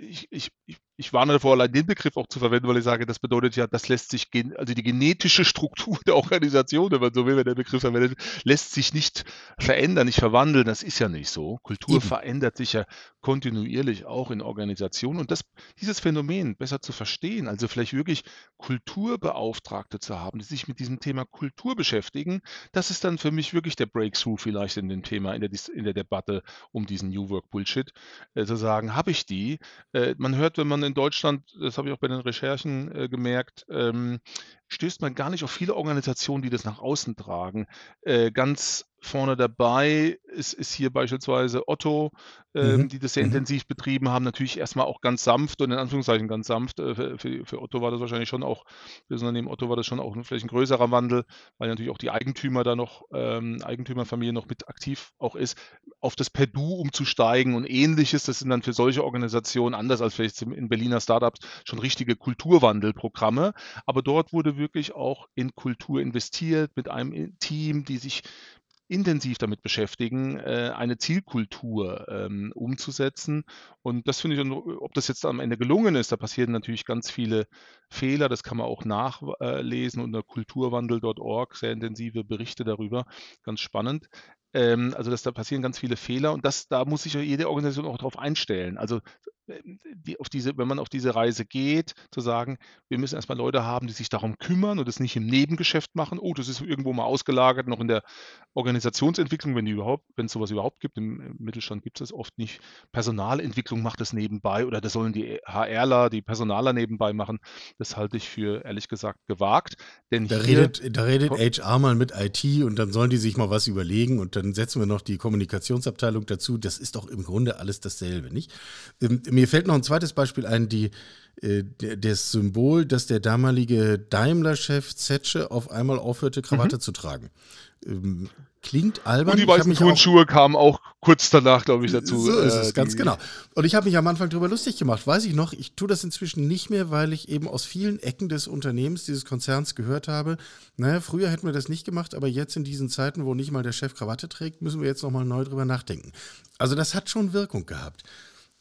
ich, 0.00 0.28
ich, 0.30 0.52
ich 0.72 0.78
ich 1.02 1.12
warne 1.12 1.32
davor, 1.32 1.52
allein 1.54 1.72
den 1.72 1.86
Begriff 1.86 2.16
auch 2.16 2.28
zu 2.28 2.38
verwenden, 2.38 2.68
weil 2.68 2.76
ich 2.76 2.84
sage, 2.84 3.06
das 3.06 3.18
bedeutet 3.18 3.56
ja, 3.56 3.66
das 3.66 3.88
lässt 3.88 4.10
sich, 4.10 4.28
also 4.56 4.72
die 4.72 4.82
genetische 4.82 5.44
Struktur 5.44 5.98
der 6.06 6.16
Organisation, 6.16 6.92
wenn 6.92 7.00
man 7.00 7.12
so 7.12 7.26
will, 7.26 7.36
wenn 7.36 7.44
der 7.44 7.54
Begriff 7.54 7.80
verwendet, 7.80 8.16
lässt 8.44 8.72
sich 8.72 8.94
nicht 8.94 9.24
verändern, 9.58 10.06
nicht 10.06 10.20
verwandeln. 10.20 10.64
Das 10.64 10.82
ist 10.82 10.98
ja 10.98 11.08
nicht 11.08 11.30
so. 11.30 11.58
Kultur 11.62 11.96
Eben. 11.96 12.02
verändert 12.02 12.56
sich 12.56 12.74
ja 12.74 12.84
kontinuierlich 13.20 14.04
auch 14.04 14.30
in 14.30 14.42
Organisationen 14.42 15.18
und 15.18 15.30
das, 15.30 15.44
dieses 15.80 15.98
Phänomen 15.98 16.56
besser 16.56 16.80
zu 16.80 16.92
verstehen, 16.92 17.48
also 17.48 17.68
vielleicht 17.68 17.94
wirklich 17.94 18.24
Kulturbeauftragte 18.58 19.98
zu 19.98 20.18
haben, 20.18 20.38
die 20.38 20.44
sich 20.44 20.68
mit 20.68 20.78
diesem 20.78 21.00
Thema 21.00 21.24
Kultur 21.24 21.74
beschäftigen, 21.74 22.42
das 22.72 22.90
ist 22.90 23.04
dann 23.04 23.18
für 23.18 23.30
mich 23.30 23.54
wirklich 23.54 23.76
der 23.76 23.86
Breakthrough 23.86 24.40
vielleicht 24.40 24.76
in 24.76 24.88
dem 24.88 25.02
Thema, 25.02 25.34
in 25.34 25.40
der, 25.40 25.50
in 25.74 25.84
der 25.84 25.94
Debatte 25.94 26.42
um 26.70 26.86
diesen 26.86 27.10
New 27.10 27.28
Work 27.28 27.50
Bullshit, 27.50 27.92
äh, 28.34 28.44
zu 28.44 28.56
sagen, 28.56 28.94
habe 28.94 29.10
ich 29.10 29.24
die? 29.24 29.58
Äh, 29.92 30.14
man 30.18 30.36
hört, 30.36 30.58
wenn 30.62 30.68
man 30.68 30.84
in 30.84 30.94
Deutschland, 30.94 31.42
das 31.60 31.76
habe 31.76 31.88
ich 31.88 31.94
auch 31.94 31.98
bei 31.98 32.06
den 32.06 32.20
Recherchen 32.20 32.94
äh, 32.94 33.08
gemerkt, 33.08 33.66
ähm, 33.68 34.20
stößt 34.68 35.00
man 35.00 35.16
gar 35.16 35.28
nicht 35.28 35.42
auf 35.42 35.50
viele 35.50 35.74
Organisationen, 35.74 36.42
die 36.42 36.50
das 36.50 36.62
nach 36.62 36.78
außen 36.78 37.16
tragen. 37.16 37.66
Äh, 38.02 38.30
ganz 38.30 38.86
vorne 39.02 39.36
dabei 39.36 40.18
ist, 40.24 40.52
ist 40.54 40.72
hier 40.72 40.90
beispielsweise 40.90 41.68
Otto, 41.68 42.10
ähm, 42.54 42.82
Mhm. 42.82 42.88
die 42.88 42.98
das 42.98 43.14
sehr 43.14 43.24
Mhm. 43.24 43.30
intensiv 43.32 43.66
betrieben 43.66 44.08
haben. 44.10 44.24
Natürlich 44.24 44.58
erstmal 44.58 44.86
auch 44.86 45.00
ganz 45.00 45.24
sanft 45.24 45.60
und 45.60 45.70
in 45.72 45.78
Anführungszeichen 45.78 46.28
ganz 46.28 46.46
sanft. 46.46 46.78
Äh, 46.80 46.94
für, 46.94 47.18
für, 47.18 47.44
für 47.46 47.60
Otto 47.62 47.80
war 47.80 47.90
das 47.90 48.00
wahrscheinlich 48.00 48.28
schon 48.28 48.42
auch, 48.42 48.64
für 48.66 49.14
das 49.14 49.22
Unternehmen 49.22 49.48
Otto 49.48 49.68
war 49.68 49.76
das 49.76 49.86
schon 49.86 50.00
auch 50.00 50.14
ein- 50.14 50.24
vielleicht 50.24 50.44
ein 50.44 50.48
größerer 50.48 50.90
Wandel, 50.90 51.24
weil 51.58 51.68
natürlich 51.68 51.90
auch 51.90 51.98
die 51.98 52.10
Eigentümer 52.10 52.62
da 52.64 52.76
noch, 52.76 53.02
ähm, 53.12 53.58
Eigentümerfamilie 53.62 54.32
noch 54.32 54.46
mit 54.46 54.68
aktiv 54.68 55.10
auch 55.18 55.34
ist, 55.34 55.56
auf 56.00 56.14
das 56.16 56.30
per 56.30 56.46
Du 56.46 56.74
umzusteigen 56.74 57.54
und 57.54 57.64
ähnliches. 57.68 58.24
Das 58.24 58.38
sind 58.38 58.50
dann 58.50 58.62
für 58.62 58.72
solche 58.72 59.04
Organisationen, 59.04 59.74
anders 59.74 60.00
als 60.00 60.14
vielleicht 60.14 60.40
in 60.42 60.68
Berliner 60.68 61.00
Startups, 61.00 61.40
schon 61.64 61.78
richtige 61.78 62.16
Kulturwandelprogramme. 62.16 63.52
Aber 63.86 64.02
dort 64.02 64.32
wurde 64.32 64.56
wirklich 64.56 64.94
auch 64.94 65.26
in 65.34 65.54
Kultur 65.54 66.00
investiert 66.00 66.70
mit 66.76 66.88
einem 66.88 67.38
Team, 67.38 67.84
die 67.84 67.98
sich 67.98 68.22
intensiv 68.92 69.38
damit 69.38 69.62
beschäftigen, 69.62 70.38
äh, 70.38 70.72
eine 70.76 70.98
Zielkultur 70.98 72.06
ähm, 72.08 72.52
umzusetzen. 72.54 73.44
Und 73.82 74.06
das 74.06 74.20
finde 74.20 74.40
ich, 74.40 74.50
ob 74.52 74.92
das 74.94 75.08
jetzt 75.08 75.24
am 75.24 75.40
Ende 75.40 75.56
gelungen 75.56 75.96
ist, 75.96 76.12
da 76.12 76.16
passieren 76.16 76.52
natürlich 76.52 76.84
ganz 76.84 77.10
viele 77.10 77.46
Fehler. 77.88 78.28
Das 78.28 78.42
kann 78.42 78.58
man 78.58 78.66
auch 78.66 78.84
nachlesen 78.84 80.02
unter 80.02 80.22
kulturwandel.org, 80.22 81.56
sehr 81.56 81.72
intensive 81.72 82.22
Berichte 82.22 82.64
darüber, 82.64 83.06
ganz 83.42 83.60
spannend. 83.60 84.08
Ähm, 84.54 84.94
also, 84.96 85.10
dass 85.10 85.22
da 85.22 85.32
passieren 85.32 85.62
ganz 85.62 85.78
viele 85.78 85.96
Fehler 85.96 86.32
und 86.32 86.44
das, 86.44 86.68
da 86.68 86.84
muss 86.84 87.04
sich 87.04 87.14
ja 87.14 87.20
jede 87.20 87.48
Organisation 87.48 87.86
auch 87.86 87.98
darauf 87.98 88.18
einstellen. 88.18 88.78
Also, 88.78 89.00
ähm, 89.48 89.80
die, 89.94 90.18
auf 90.20 90.28
diese, 90.28 90.56
wenn 90.56 90.68
man 90.68 90.78
auf 90.78 90.88
diese 90.88 91.14
Reise 91.14 91.44
geht, 91.44 91.94
zu 92.10 92.20
sagen, 92.20 92.58
wir 92.88 92.98
müssen 92.98 93.14
erstmal 93.14 93.38
Leute 93.38 93.64
haben, 93.64 93.86
die 93.86 93.92
sich 93.92 94.08
darum 94.08 94.38
kümmern 94.38 94.78
und 94.78 94.88
das 94.88 95.00
nicht 95.00 95.16
im 95.16 95.26
Nebengeschäft 95.26 95.94
machen. 95.94 96.18
Oh, 96.20 96.34
das 96.34 96.48
ist 96.48 96.60
irgendwo 96.60 96.92
mal 96.92 97.04
ausgelagert, 97.04 97.68
noch 97.68 97.80
in 97.80 97.88
der 97.88 98.02
Organisationsentwicklung, 98.54 99.54
wenn 99.54 99.64
die 99.64 99.72
überhaupt, 99.72 100.04
wenn 100.16 100.26
es 100.26 100.32
sowas 100.32 100.50
überhaupt 100.50 100.80
gibt. 100.80 100.98
Im, 100.98 101.20
im 101.20 101.36
Mittelstand 101.38 101.82
gibt 101.82 102.00
es 102.00 102.10
das 102.10 102.18
oft 102.18 102.36
nicht. 102.38 102.60
Personalentwicklung 102.92 103.82
macht 103.82 104.00
das 104.00 104.12
nebenbei 104.12 104.66
oder 104.66 104.80
das 104.80 104.92
sollen 104.92 105.12
die 105.12 105.38
HRler, 105.46 106.10
die 106.10 106.22
Personaler 106.22 106.72
nebenbei 106.72 107.12
machen. 107.12 107.38
Das 107.78 107.96
halte 107.96 108.16
ich 108.16 108.28
für 108.28 108.64
ehrlich 108.64 108.88
gesagt 108.88 109.20
gewagt. 109.26 109.76
Denn 110.10 110.26
Da 110.26 110.36
hier, 110.36 110.58
redet, 110.58 110.96
da 110.96 111.04
redet 111.04 111.30
HR 111.30 111.78
mal 111.78 111.94
mit 111.94 112.12
IT 112.14 112.44
und 112.64 112.78
dann 112.78 112.92
sollen 112.92 113.10
die 113.10 113.16
sich 113.16 113.36
mal 113.36 113.50
was 113.50 113.66
überlegen 113.66 114.18
und 114.18 114.36
dann 114.36 114.41
setzen 114.54 114.80
wir 114.80 114.86
noch 114.86 115.00
die 115.00 115.18
Kommunikationsabteilung 115.18 116.26
dazu. 116.26 116.58
Das 116.58 116.78
ist 116.78 116.96
doch 116.96 117.06
im 117.08 117.22
Grunde 117.22 117.58
alles 117.58 117.80
dasselbe, 117.80 118.32
nicht? 118.32 118.52
Ähm, 119.00 119.22
Mir 119.30 119.48
fällt 119.48 119.66
noch 119.66 119.74
ein 119.74 119.82
zweites 119.82 120.12
Beispiel 120.12 120.46
ein, 120.46 120.68
die, 120.68 120.90
äh, 121.40 121.64
das 121.78 122.32
Symbol, 122.32 122.84
dass 122.84 123.06
der 123.06 123.20
damalige 123.20 123.98
Daimler-Chef 123.98 124.94
Zetsche 124.94 125.50
auf 125.50 125.70
einmal 125.70 125.98
aufhörte, 125.98 126.42
Krawatte 126.42 126.78
zu 126.78 126.92
tragen. 126.92 127.30
Ähm, 127.86 128.28
Klingt 128.62 129.04
albern. 129.06 129.34
und 129.34 129.40
die 129.40 129.46
weißen 129.48 129.72
auch- 129.72 129.76
Turnschuhe 129.78 130.24
kamen 130.24 130.54
auch 130.54 130.80
kurz 131.00 131.30
danach, 131.30 131.64
glaube 131.64 131.84
ich, 131.84 131.90
dazu. 131.90 132.16
So 132.20 132.38
ist 132.38 132.54
äh, 132.54 132.60
es, 132.60 132.74
ganz 132.74 132.92
die- 132.92 132.98
genau. 132.98 133.18
Und 133.56 133.64
ich 133.64 133.74
habe 133.74 133.86
mich 133.86 133.96
am 133.96 134.06
Anfang 134.06 134.28
darüber 134.30 134.48
lustig 134.48 134.76
gemacht. 134.78 135.04
Weiß 135.04 135.24
ich 135.24 135.34
noch, 135.34 135.52
ich 135.52 135.74
tue 135.74 135.88
das 135.88 136.04
inzwischen 136.04 136.46
nicht 136.46 136.70
mehr, 136.70 136.90
weil 136.90 137.12
ich 137.12 137.28
eben 137.28 137.48
aus 137.48 137.64
vielen 137.64 137.98
Ecken 138.00 138.28
des 138.28 138.46
Unternehmens, 138.46 139.04
dieses 139.04 139.24
Konzerns 139.24 139.74
gehört 139.74 140.06
habe. 140.06 140.36
Naja, 140.76 141.00
früher 141.00 141.28
hätten 141.28 141.44
wir 141.44 141.52
das 141.52 141.68
nicht 141.68 141.84
gemacht, 141.84 142.14
aber 142.14 142.28
jetzt 142.28 142.56
in 142.56 142.62
diesen 142.62 142.88
Zeiten, 142.88 143.24
wo 143.24 143.34
nicht 143.34 143.50
mal 143.50 143.64
der 143.64 143.72
Chef 143.72 143.94
Krawatte 143.94 144.28
trägt, 144.28 144.62
müssen 144.62 144.80
wir 144.80 144.88
jetzt 144.88 145.02
nochmal 145.02 145.24
neu 145.24 145.42
drüber 145.42 145.64
nachdenken. 145.64 146.12
Also 146.58 146.76
das 146.76 146.94
hat 146.94 147.10
schon 147.10 147.32
Wirkung 147.32 147.66
gehabt. 147.66 148.04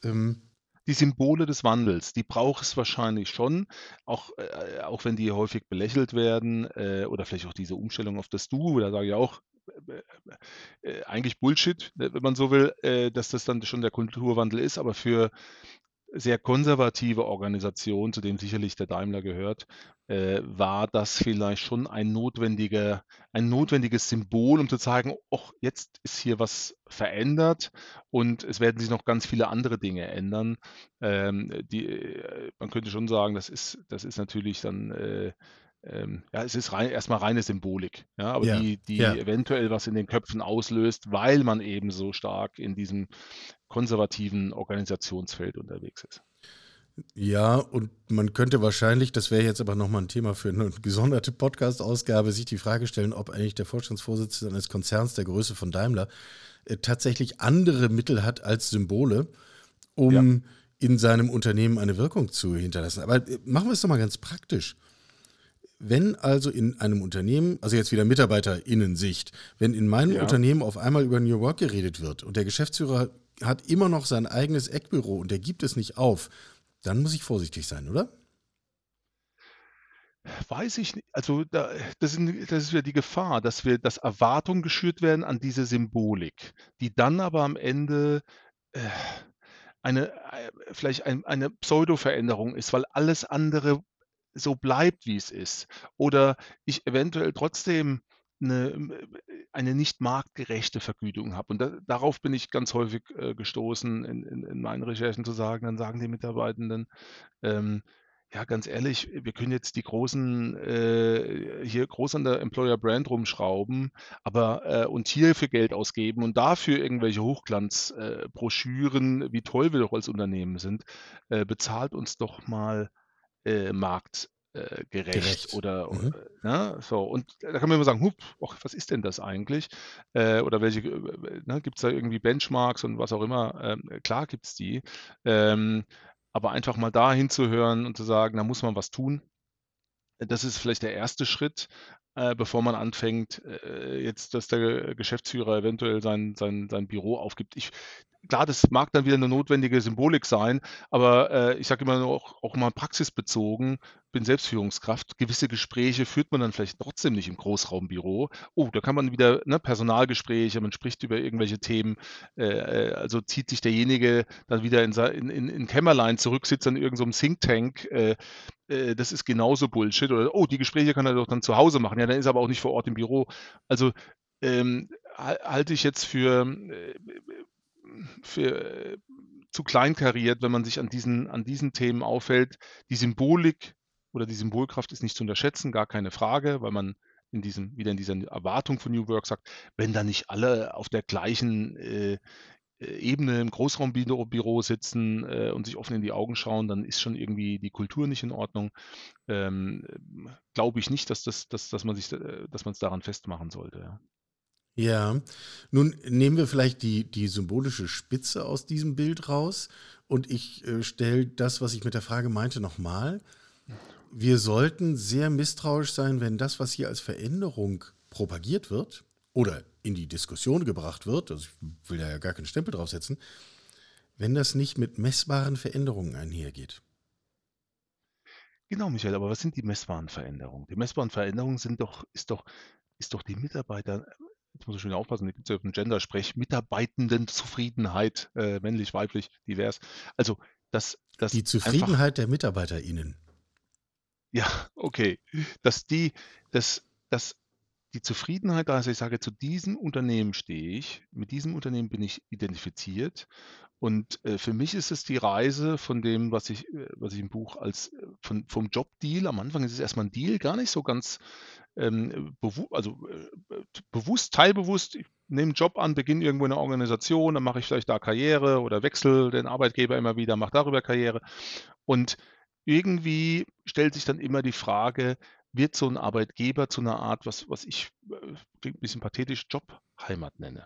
Ähm, 0.03 0.41
die 0.87 0.93
Symbole 0.93 1.45
des 1.45 1.63
Wandels, 1.63 2.11
die 2.11 2.23
braucht 2.23 2.63
es 2.63 2.75
wahrscheinlich 2.75 3.29
schon, 3.29 3.67
auch, 4.07 4.31
äh, 4.39 4.79
auch 4.81 5.05
wenn 5.05 5.15
die 5.15 5.31
häufig 5.31 5.67
belächelt 5.69 6.13
werden 6.13 6.65
äh, 6.71 7.05
oder 7.07 7.23
vielleicht 7.27 7.45
auch 7.45 7.53
diese 7.53 7.75
Umstellung 7.75 8.17
auf 8.17 8.29
das 8.29 8.49
Du, 8.49 8.79
da 8.79 8.89
sage 8.89 9.05
ich 9.05 9.13
auch, 9.13 9.41
äh, 9.87 10.89
äh, 10.89 11.03
eigentlich 11.03 11.39
Bullshit, 11.39 11.91
ne, 11.95 12.13
wenn 12.13 12.23
man 12.23 12.35
so 12.35 12.51
will, 12.51 12.73
äh, 12.83 13.11
dass 13.11 13.29
das 13.29 13.45
dann 13.45 13.61
schon 13.63 13.81
der 13.81 13.91
Kulturwandel 13.91 14.59
ist, 14.59 14.77
aber 14.77 14.93
für 14.93 15.31
sehr 16.13 16.37
konservative 16.37 17.25
Organisationen, 17.25 18.11
zu 18.11 18.21
denen 18.21 18.37
sicherlich 18.37 18.75
der 18.75 18.87
Daimler 18.87 19.21
gehört, 19.21 19.65
äh, 20.07 20.41
war 20.43 20.87
das 20.87 21.17
vielleicht 21.17 21.63
schon 21.63 21.87
ein 21.87 22.11
notwendiger, 22.11 23.03
ein 23.31 23.47
notwendiges 23.47 24.09
Symbol, 24.09 24.59
um 24.59 24.67
zu 24.67 24.77
zeigen, 24.77 25.15
och, 25.31 25.53
jetzt 25.61 25.99
ist 26.03 26.19
hier 26.19 26.37
was 26.37 26.75
verändert 26.87 27.71
und 28.09 28.43
es 28.43 28.59
werden 28.59 28.79
sich 28.79 28.89
noch 28.89 29.05
ganz 29.05 29.25
viele 29.25 29.47
andere 29.47 29.77
Dinge 29.77 30.07
ändern. 30.07 30.57
Ähm, 30.99 31.53
die, 31.71 31.85
äh, 31.85 32.51
man 32.59 32.69
könnte 32.69 32.89
schon 32.89 33.07
sagen, 33.07 33.35
das 33.35 33.47
ist, 33.47 33.79
das 33.87 34.03
ist 34.03 34.17
natürlich 34.17 34.59
dann, 34.59 34.91
äh, 34.91 35.31
ähm, 35.83 36.23
ja, 36.33 36.43
es 36.43 36.55
ist 36.55 36.71
rein, 36.73 36.89
erstmal 36.91 37.19
reine 37.19 37.41
Symbolik, 37.43 38.05
ja, 38.17 38.31
aber 38.33 38.45
Ja, 38.45 38.59
die, 38.59 38.77
die 38.77 38.97
ja. 38.97 39.15
eventuell 39.15 39.69
was 39.69 39.87
in 39.87 39.95
den 39.95 40.07
Köpfen 40.07 40.41
auslöst, 40.41 41.11
weil 41.11 41.43
man 41.43 41.59
eben 41.61 41.91
so 41.91 42.13
stark 42.13 42.59
in 42.59 42.75
diesem 42.75 43.07
konservativen 43.67 44.53
Organisationsfeld 44.53 45.57
unterwegs 45.57 46.03
ist. 46.03 46.21
ja, 47.15 47.55
und 47.55 47.89
man 48.09 48.33
könnte 48.33 48.61
wahrscheinlich, 48.61 49.11
das 49.11 49.31
wäre 49.31 49.43
jetzt 49.43 49.61
aber 49.61 49.75
nochmal 49.75 50.01
ein 50.03 50.07
Thema 50.07 50.35
für 50.35 50.49
eine 50.49 50.69
gesonderte 50.81 51.31
Podcast-Ausgabe, 51.31 52.31
sich 52.31 52.45
die 52.45 52.57
Frage 52.57 52.85
stellen, 52.87 53.13
ob 53.13 53.29
eigentlich 53.29 53.55
der 53.55 53.65
Vorstandsvorsitzende 53.65 54.53
eines 54.53 54.69
Konzerns 54.69 55.13
der 55.13 55.25
Größe 55.25 55.55
von 55.55 55.71
Daimler 55.71 56.07
äh, 56.65 56.77
tatsächlich 56.77 57.39
andere 57.41 57.89
Mittel 57.89 58.23
hat 58.23 58.43
als 58.43 58.69
Symbole, 58.69 59.27
um 59.95 60.43
Ja. 60.43 60.49
in 60.79 60.97
seinem 60.97 61.29
Unternehmen 61.29 61.77
eine 61.79 61.97
Wirkung 61.97 62.31
zu 62.31 62.55
hinterlassen. 62.55 63.01
Aber 63.03 63.27
äh, 63.27 63.39
machen 63.45 63.67
wir 63.67 63.73
es 63.73 63.81
doch 63.81 63.89
mal 63.89 63.97
ganz 63.97 64.17
praktisch. 64.17 64.75
Wenn 65.83 66.15
also 66.15 66.49
in 66.51 66.79
einem 66.79 67.01
Unternehmen, 67.01 67.57
also 67.61 67.75
jetzt 67.75 67.91
wieder 67.91 68.05
MitarbeiterInnen-Sicht, 68.05 69.31
wenn 69.57 69.73
in 69.73 69.87
meinem 69.87 70.13
Ja. 70.13 70.21
Unternehmen 70.21 70.61
auf 70.61 70.77
einmal 70.77 71.03
über 71.03 71.19
New 71.19 71.39
Work 71.39 71.57
geredet 71.57 72.01
wird 72.01 72.23
und 72.23 72.37
der 72.37 72.45
Geschäftsführer 72.45 73.09
hat 73.41 73.65
immer 73.67 73.89
noch 73.89 74.05
sein 74.05 74.27
eigenes 74.27 74.67
Eckbüro 74.67 75.17
und 75.17 75.31
der 75.31 75.39
gibt 75.39 75.63
es 75.63 75.75
nicht 75.75 75.97
auf, 75.97 76.29
dann 76.83 77.01
muss 77.01 77.15
ich 77.15 77.23
vorsichtig 77.23 77.67
sein, 77.67 77.89
oder? 77.89 78.11
Weiß 80.49 80.77
ich 80.77 80.95
nicht. 80.95 81.07
Also 81.11 81.45
da, 81.45 81.71
das, 81.99 82.15
ist, 82.15 82.51
das 82.51 82.63
ist 82.63 82.73
ja 82.73 82.83
die 82.83 82.93
Gefahr, 82.93 83.41
dass 83.41 83.65
wir, 83.65 83.79
dass 83.79 83.97
Erwartungen 83.97 84.61
geschürt 84.61 85.01
werden 85.01 85.23
an 85.23 85.39
diese 85.39 85.65
Symbolik, 85.65 86.53
die 86.79 86.93
dann 86.93 87.19
aber 87.19 87.41
am 87.41 87.55
Ende 87.55 88.21
äh, 88.73 88.79
eine, 89.81 90.11
äh, 90.31 90.51
vielleicht 90.71 91.07
ein, 91.07 91.25
eine 91.25 91.49
Pseudo-Veränderung 91.49 92.55
ist, 92.55 92.71
weil 92.71 92.85
alles 92.91 93.25
andere 93.25 93.83
so 94.33 94.55
bleibt, 94.55 95.05
wie 95.05 95.15
es 95.15 95.31
ist. 95.31 95.67
Oder 95.97 96.35
ich 96.65 96.85
eventuell 96.87 97.33
trotzdem 97.33 98.01
eine, 98.41 99.07
eine 99.51 99.75
nicht 99.75 100.01
marktgerechte 100.01 100.79
Vergütung 100.79 101.35
habe. 101.35 101.47
Und 101.49 101.61
da, 101.61 101.77
darauf 101.85 102.21
bin 102.21 102.33
ich 102.33 102.49
ganz 102.49 102.73
häufig 102.73 103.03
äh, 103.17 103.35
gestoßen 103.35 104.05
in, 104.05 104.23
in, 104.23 104.43
in 104.43 104.61
meinen 104.61 104.83
Recherchen 104.83 105.25
zu 105.25 105.31
sagen, 105.31 105.65
dann 105.65 105.77
sagen 105.77 105.99
die 105.99 106.07
Mitarbeitenden, 106.07 106.87
ähm, 107.43 107.83
ja, 108.33 108.45
ganz 108.45 108.65
ehrlich, 108.65 109.09
wir 109.11 109.33
können 109.33 109.51
jetzt 109.51 109.75
die 109.75 109.81
großen, 109.81 110.55
äh, 110.55 111.65
hier 111.65 111.85
groß 111.85 112.15
an 112.15 112.23
der 112.23 112.39
Employer 112.39 112.77
Brand 112.77 113.09
rumschrauben, 113.09 113.91
aber 114.23 114.61
äh, 114.65 114.85
und 114.85 115.09
hier 115.09 115.35
für 115.35 115.49
Geld 115.49 115.73
ausgeben 115.73 116.23
und 116.23 116.37
dafür 116.37 116.77
irgendwelche 116.77 117.21
Hochglanzbroschüren, 117.21 119.23
äh, 119.23 119.33
wie 119.33 119.41
toll 119.41 119.73
wir 119.73 119.81
doch 119.81 119.91
als 119.91 120.07
Unternehmen 120.07 120.59
sind, 120.59 120.85
äh, 121.27 121.43
bezahlt 121.43 121.93
uns 121.93 122.17
doch 122.17 122.47
mal 122.47 122.89
äh, 123.45 123.73
marktgerecht 123.73 124.29
äh, 124.53 124.85
gerecht 124.89 125.13
Gerecht. 125.13 125.53
oder, 125.53 125.91
Mhm. 125.93 126.13
äh, 126.13 126.47
ne, 126.47 126.77
so. 126.81 127.03
Und 127.03 127.25
da 127.41 127.51
kann 127.59 127.69
man 127.69 127.75
immer 127.77 127.85
sagen, 127.85 128.01
hup, 128.01 128.15
och, 128.39 128.57
was 128.63 128.73
ist 128.73 128.91
denn 128.91 129.01
das 129.01 129.19
eigentlich? 129.19 129.69
Äh, 130.13 130.41
oder 130.41 130.61
welche, 130.61 130.81
äh, 130.81 131.41
ne, 131.45 131.61
gibt 131.61 131.77
es 131.77 131.81
da 131.81 131.89
irgendwie 131.89 132.19
Benchmarks 132.19 132.83
und 132.83 132.97
was 132.97 133.13
auch 133.13 133.21
immer? 133.21 133.59
Ähm, 133.63 134.01
klar 134.03 134.27
gibt 134.27 134.45
es 134.45 134.55
die. 134.55 134.81
Ähm, 135.25 135.85
aber 136.33 136.51
einfach 136.51 136.77
mal 136.77 136.91
da 136.91 137.13
hinzuhören 137.13 137.85
und 137.85 137.95
zu 137.97 138.03
sagen, 138.03 138.37
da 138.37 138.43
muss 138.43 138.61
man 138.61 138.75
was 138.75 138.89
tun. 138.91 139.21
Das 140.19 140.43
ist 140.43 140.57
vielleicht 140.57 140.83
der 140.83 140.93
erste 140.93 141.25
Schritt, 141.25 141.67
äh, 142.15 142.35
bevor 142.35 142.61
man 142.61 142.75
anfängt, 142.75 143.41
äh, 143.45 144.01
jetzt, 144.03 144.33
dass 144.33 144.47
der 144.47 144.95
Geschäftsführer 144.95 145.57
eventuell 145.57 146.01
sein, 146.01 146.35
sein, 146.35 146.67
sein 146.69 146.87
Büro 146.87 147.17
aufgibt. 147.17 147.55
Ich, 147.55 147.71
klar, 148.27 148.45
das 148.45 148.69
mag 148.69 148.91
dann 148.91 149.05
wieder 149.05 149.15
eine 149.15 149.27
notwendige 149.27 149.79
Symbolik 149.81 150.25
sein, 150.25 150.61
aber 150.89 151.31
äh, 151.31 151.57
ich 151.57 151.67
sage 151.67 151.85
immer 151.85 151.99
nur 151.99 152.09
auch, 152.09 152.35
auch 152.41 152.55
mal 152.55 152.71
praxisbezogen, 152.71 153.77
bin 154.11 154.25
Selbstführungskraft. 154.25 155.17
Gewisse 155.17 155.47
Gespräche 155.47 156.05
führt 156.05 156.31
man 156.31 156.41
dann 156.41 156.51
vielleicht 156.51 156.79
trotzdem 156.79 157.13
nicht 157.13 157.29
im 157.29 157.37
Großraumbüro. 157.37 158.29
Oh, 158.55 158.69
da 158.71 158.81
kann 158.81 158.95
man 158.95 159.11
wieder 159.11 159.41
ne, 159.45 159.59
Personalgespräche, 159.59 160.61
man 160.61 160.71
spricht 160.71 161.03
über 161.03 161.17
irgendwelche 161.17 161.59
Themen. 161.59 161.95
Äh, 162.35 162.89
äh, 162.89 162.93
also 162.93 163.21
zieht 163.21 163.49
sich 163.49 163.61
derjenige 163.61 164.25
dann 164.47 164.63
wieder 164.63 164.83
in, 164.83 164.91
in, 164.91 165.29
in, 165.29 165.49
in 165.49 165.67
Kämmerlein 165.67 166.17
zurück, 166.17 166.45
sitzt 166.45 166.67
an 166.67 166.75
irgendeinem 166.75 167.11
Think 167.11 167.41
Tank. 167.41 167.85
Äh, 167.91 168.15
äh, 168.71 168.95
das 168.95 169.11
ist 169.11 169.25
genauso 169.25 169.67
Bullshit. 169.67 170.11
Oder, 170.11 170.33
oh, 170.33 170.45
die 170.45 170.57
Gespräche 170.57 170.93
kann 170.93 171.05
er 171.05 171.13
doch 171.13 171.27
dann 171.27 171.41
zu 171.41 171.55
Hause 171.55 171.79
machen. 171.79 171.99
Ja, 172.01 172.07
dann 172.07 172.17
ist 172.19 172.25
er 172.25 172.31
aber 172.31 172.41
auch 172.41 172.47
nicht 172.47 172.61
vor 172.61 172.71
Ort 172.71 172.87
im 172.87 172.95
Büro. 172.95 173.27
Also 173.67 173.91
ähm, 174.41 174.89
halte 175.15 175.73
ich 175.73 175.83
jetzt 175.83 176.03
für, 176.03 176.47
äh, 176.47 176.95
für 178.23 178.93
äh, 178.93 178.97
zu 179.51 179.63
kleinkariert, 179.63 180.41
wenn 180.41 180.51
man 180.51 180.63
sich 180.63 180.79
an 180.79 180.89
diesen, 180.89 181.29
an 181.29 181.43
diesen 181.43 181.73
Themen 181.73 182.01
aufhält. 182.01 182.57
Die 182.89 182.95
Symbolik 182.95 183.75
oder 184.13 184.25
die 184.25 184.33
Symbolkraft 184.33 184.91
ist 184.91 185.03
nicht 185.03 185.15
zu 185.15 185.23
unterschätzen, 185.23 185.71
gar 185.71 185.85
keine 185.85 186.09
Frage, 186.09 186.61
weil 186.61 186.71
man 186.71 186.95
in 187.31 187.41
diesem, 187.41 187.77
wieder 187.77 187.91
in 187.91 187.97
dieser 187.97 188.15
Erwartung 188.15 188.79
von 188.79 188.91
New 188.91 189.07
Work 189.07 189.27
sagt, 189.27 189.47
wenn 189.77 189.93
da 189.93 190.03
nicht 190.03 190.29
alle 190.29 190.73
auf 190.73 190.89
der 190.89 191.03
gleichen 191.03 191.77
äh, 191.77 192.17
Ebene 192.81 193.39
im 193.41 193.51
Großraumbüro 193.51 194.61
sitzen 194.61 195.23
äh, 195.23 195.51
und 195.51 195.65
sich 195.65 195.77
offen 195.77 195.95
in 195.95 196.01
die 196.01 196.11
Augen 196.11 196.35
schauen, 196.35 196.67
dann 196.67 196.83
ist 196.83 196.99
schon 196.99 197.15
irgendwie 197.15 197.59
die 197.59 197.69
Kultur 197.69 198.07
nicht 198.07 198.23
in 198.23 198.31
Ordnung. 198.31 198.71
Ähm, 199.27 199.85
Glaube 200.53 200.79
ich 200.79 200.89
nicht, 200.89 201.09
dass, 201.09 201.23
das, 201.23 201.47
dass, 201.47 201.69
dass 201.69 201.83
man 201.83 201.95
sich, 201.95 202.11
äh, 202.11 202.47
dass 202.49 202.65
man 202.65 202.71
es 202.71 202.79
daran 202.79 203.01
festmachen 203.01 203.51
sollte. 203.51 203.79
Ja. 203.79 203.99
Ja, 204.75 205.19
nun 205.71 205.95
nehmen 206.07 206.37
wir 206.37 206.47
vielleicht 206.47 206.81
die, 206.81 207.03
die 207.03 207.27
symbolische 207.27 207.89
Spitze 207.89 208.45
aus 208.45 208.65
diesem 208.65 208.95
Bild 208.95 209.27
raus 209.27 209.67
und 210.07 210.31
ich 210.31 210.65
äh, 210.65 210.81
stelle 210.81 211.27
das, 211.27 211.59
was 211.59 211.73
ich 211.73 211.83
mit 211.83 211.93
der 211.93 212.01
Frage 212.01 212.29
meinte, 212.29 212.61
nochmal. 212.61 213.21
Wir 214.13 214.37
sollten 214.37 214.95
sehr 214.95 215.29
misstrauisch 215.29 215.91
sein, 215.91 216.19
wenn 216.19 216.37
das, 216.37 216.59
was 216.59 216.71
hier 216.71 216.87
als 216.87 216.99
Veränderung 216.99 217.83
propagiert 218.09 218.71
wird 218.71 219.03
oder 219.33 219.63
in 219.83 219.95
die 219.95 220.07
Diskussion 220.07 220.65
gebracht 220.65 221.07
wird, 221.07 221.31
also 221.31 221.45
ich 221.45 221.89
will 221.89 221.97
da 221.97 222.09
ja 222.09 222.17
gar 222.17 222.33
keinen 222.33 222.45
Stempel 222.45 222.71
draufsetzen, 222.71 223.17
wenn 224.17 224.35
das 224.35 224.55
nicht 224.55 224.77
mit 224.77 224.97
messbaren 224.97 225.57
Veränderungen 225.57 226.15
einhergeht. 226.15 226.81
Genau, 228.69 228.89
Michael, 228.89 229.15
aber 229.15 229.29
was 229.29 229.39
sind 229.39 229.57
die 229.57 229.63
messbaren 229.63 230.07
Veränderungen? 230.07 230.65
Die 230.69 230.75
messbaren 230.75 231.09
Veränderungen 231.09 231.57
sind 231.57 231.81
doch, 231.81 232.05
ist 232.13 232.31
doch, 232.31 232.45
ist 232.99 233.13
doch 233.13 233.23
die 233.23 233.35
Mitarbeiter, 233.35 234.05
jetzt 234.53 234.67
muss 234.67 234.77
ich 234.77 234.81
schon 234.81 234.93
aufpassen, 234.93 235.25
da 235.25 235.31
gibt 235.31 235.49
es 235.49 235.53
ja 235.53 235.61
einen 235.61 235.73
Gender-Sprech, 235.73 236.35
Mitarbeitendenzufriedenheit, 236.35 238.29
äh, 238.35 238.59
männlich, 238.59 238.93
weiblich, 238.93 239.29
divers. 239.47 239.79
Also 240.15 240.37
das, 240.71 240.97
das 241.17 241.31
Die 241.31 241.43
Zufriedenheit 241.43 242.17
der 242.17 242.27
MitarbeiterInnen. 242.27 243.17
Ja, 244.31 244.47
okay. 244.75 245.19
Dass 245.61 245.85
die, 245.85 246.13
dass, 246.51 246.85
dass 247.09 247.35
die 247.93 248.01
Zufriedenheit, 248.01 248.69
also 248.69 248.91
ich 248.91 248.97
sage, 248.97 249.19
zu 249.19 249.31
diesem 249.31 249.77
Unternehmen 249.77 250.33
stehe 250.33 250.77
ich, 250.77 251.03
mit 251.11 251.31
diesem 251.31 251.55
Unternehmen 251.55 251.89
bin 251.89 252.01
ich 252.01 252.21
identifiziert. 252.29 253.27
Und 253.79 254.23
äh, 254.23 254.37
für 254.37 254.53
mich 254.53 254.75
ist 254.75 254.91
es 254.91 255.03
die 255.03 255.17
Reise 255.17 255.77
von 255.79 256.03
dem, 256.03 256.31
was 256.31 256.49
ich, 256.51 256.67
äh, 256.71 256.87
was 256.95 257.13
ich 257.13 257.19
im 257.19 257.29
Buch 257.29 257.57
als 257.57 257.91
äh, 257.93 258.05
von, 258.21 258.45
vom 258.47 258.67
Jobdeal, 258.67 259.27
am 259.27 259.39
Anfang 259.39 259.63
ist 259.63 259.73
es 259.73 259.79
erstmal 259.79 260.05
ein 260.05 260.11
Deal, 260.11 260.37
gar 260.37 260.55
nicht 260.55 260.69
so 260.69 260.83
ganz 260.83 261.17
ähm, 261.75 262.35
bewu 262.41 262.67
also 262.71 262.97
äh, 263.09 263.63
bewusst, 263.91 264.33
teilbewusst, 264.33 264.95
ich 264.95 265.07
nehme 265.27 265.43
einen 265.43 265.53
Job 265.53 265.79
an, 265.79 265.95
beginne 265.95 266.23
irgendwo 266.23 266.45
in 266.45 266.51
einer 266.51 266.61
Organisation, 266.61 267.33
dann 267.33 267.43
mache 267.43 267.59
ich 267.59 267.65
vielleicht 267.65 267.89
da 267.89 267.97
Karriere 267.97 268.61
oder 268.61 268.83
wechsle 268.83 269.31
den 269.31 269.47
Arbeitgeber 269.47 269.97
immer 269.97 270.15
wieder, 270.15 270.35
mache 270.35 270.51
darüber 270.51 270.81
Karriere. 270.81 271.21
Und 271.85 272.17
irgendwie 272.65 273.47
stellt 273.65 273.93
sich 273.93 274.05
dann 274.05 274.19
immer 274.19 274.41
die 274.41 274.51
Frage, 274.51 275.17
wird 275.53 275.75
so 275.75 275.87
ein 275.87 275.97
Arbeitgeber 275.97 276.69
zu 276.69 276.81
einer 276.81 276.99
Art, 276.99 277.25
was, 277.25 277.49
was 277.49 277.65
ich, 277.65 277.89
äh, 278.09 278.35
klingt 278.61 278.77
ein 278.77 278.81
bisschen 278.81 279.01
pathetisch, 279.01 279.45
Jobheimat 279.49 280.39
nenne. 280.39 280.65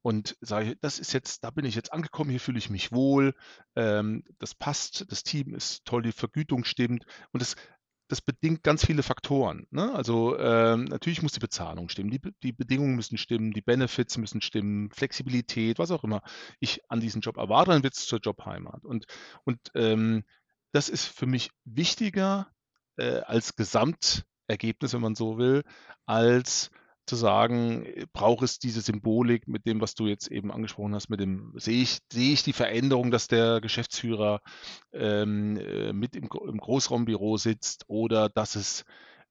Und 0.00 0.36
sage, 0.40 0.76
das 0.80 0.98
ist 0.98 1.12
jetzt, 1.12 1.44
da 1.44 1.50
bin 1.50 1.64
ich 1.64 1.74
jetzt 1.74 1.92
angekommen, 1.92 2.30
hier 2.30 2.40
fühle 2.40 2.58
ich 2.58 2.70
mich 2.70 2.92
wohl, 2.92 3.34
ähm, 3.76 4.24
das 4.38 4.54
passt, 4.54 5.10
das 5.10 5.22
Team 5.22 5.54
ist 5.54 5.84
toll, 5.84 6.02
die 6.02 6.12
Vergütung 6.12 6.64
stimmt 6.64 7.04
und 7.32 7.40
das, 7.40 7.56
das 8.08 8.20
bedingt 8.20 8.62
ganz 8.62 8.84
viele 8.84 9.02
Faktoren. 9.02 9.66
Ne? 9.70 9.94
Also 9.94 10.38
ähm, 10.38 10.84
natürlich 10.84 11.22
muss 11.22 11.32
die 11.32 11.40
Bezahlung 11.40 11.88
stimmen, 11.88 12.10
die, 12.10 12.20
die 12.42 12.52
Bedingungen 12.52 12.96
müssen 12.96 13.16
stimmen, 13.16 13.52
die 13.52 13.62
Benefits 13.62 14.18
müssen 14.18 14.40
stimmen, 14.40 14.90
Flexibilität, 14.90 15.78
was 15.78 15.90
auch 15.90 16.04
immer 16.04 16.22
ich 16.58 16.80
an 16.90 17.00
diesen 17.00 17.20
Job 17.20 17.36
erwarte, 17.36 17.70
dann 17.70 17.82
wird 17.82 17.94
es 17.94 18.06
zur 18.06 18.18
Jobheimat. 18.18 18.84
Und, 18.84 19.06
und 19.44 19.58
ähm, 19.74 20.24
das 20.72 20.88
ist 20.88 21.06
für 21.06 21.26
mich 21.26 21.50
wichtiger 21.64 22.50
äh, 22.96 23.20
als 23.20 23.56
Gesamtergebnis, 23.56 24.92
wenn 24.92 25.00
man 25.00 25.14
so 25.14 25.38
will, 25.38 25.62
als 26.06 26.70
zu 27.06 27.16
sagen, 27.16 27.84
äh, 27.84 28.06
braucht 28.12 28.42
es 28.42 28.58
diese 28.58 28.80
Symbolik 28.80 29.48
mit 29.48 29.66
dem, 29.66 29.80
was 29.80 29.94
du 29.94 30.06
jetzt 30.06 30.28
eben 30.28 30.52
angesprochen 30.52 30.94
hast, 30.94 31.08
mit 31.08 31.20
dem, 31.20 31.52
sehe 31.56 31.82
ich, 31.82 31.98
sehe 32.12 32.32
ich 32.32 32.42
die 32.42 32.52
Veränderung, 32.52 33.10
dass 33.10 33.28
der 33.28 33.60
Geschäftsführer 33.60 34.40
ähm, 34.92 35.56
äh, 35.58 35.92
mit 35.92 36.16
im, 36.16 36.28
im, 36.46 36.58
Großraumbüro 36.58 37.36
sitzt 37.36 37.84
oder 37.88 38.28
dass 38.28 38.54
es 38.56 38.84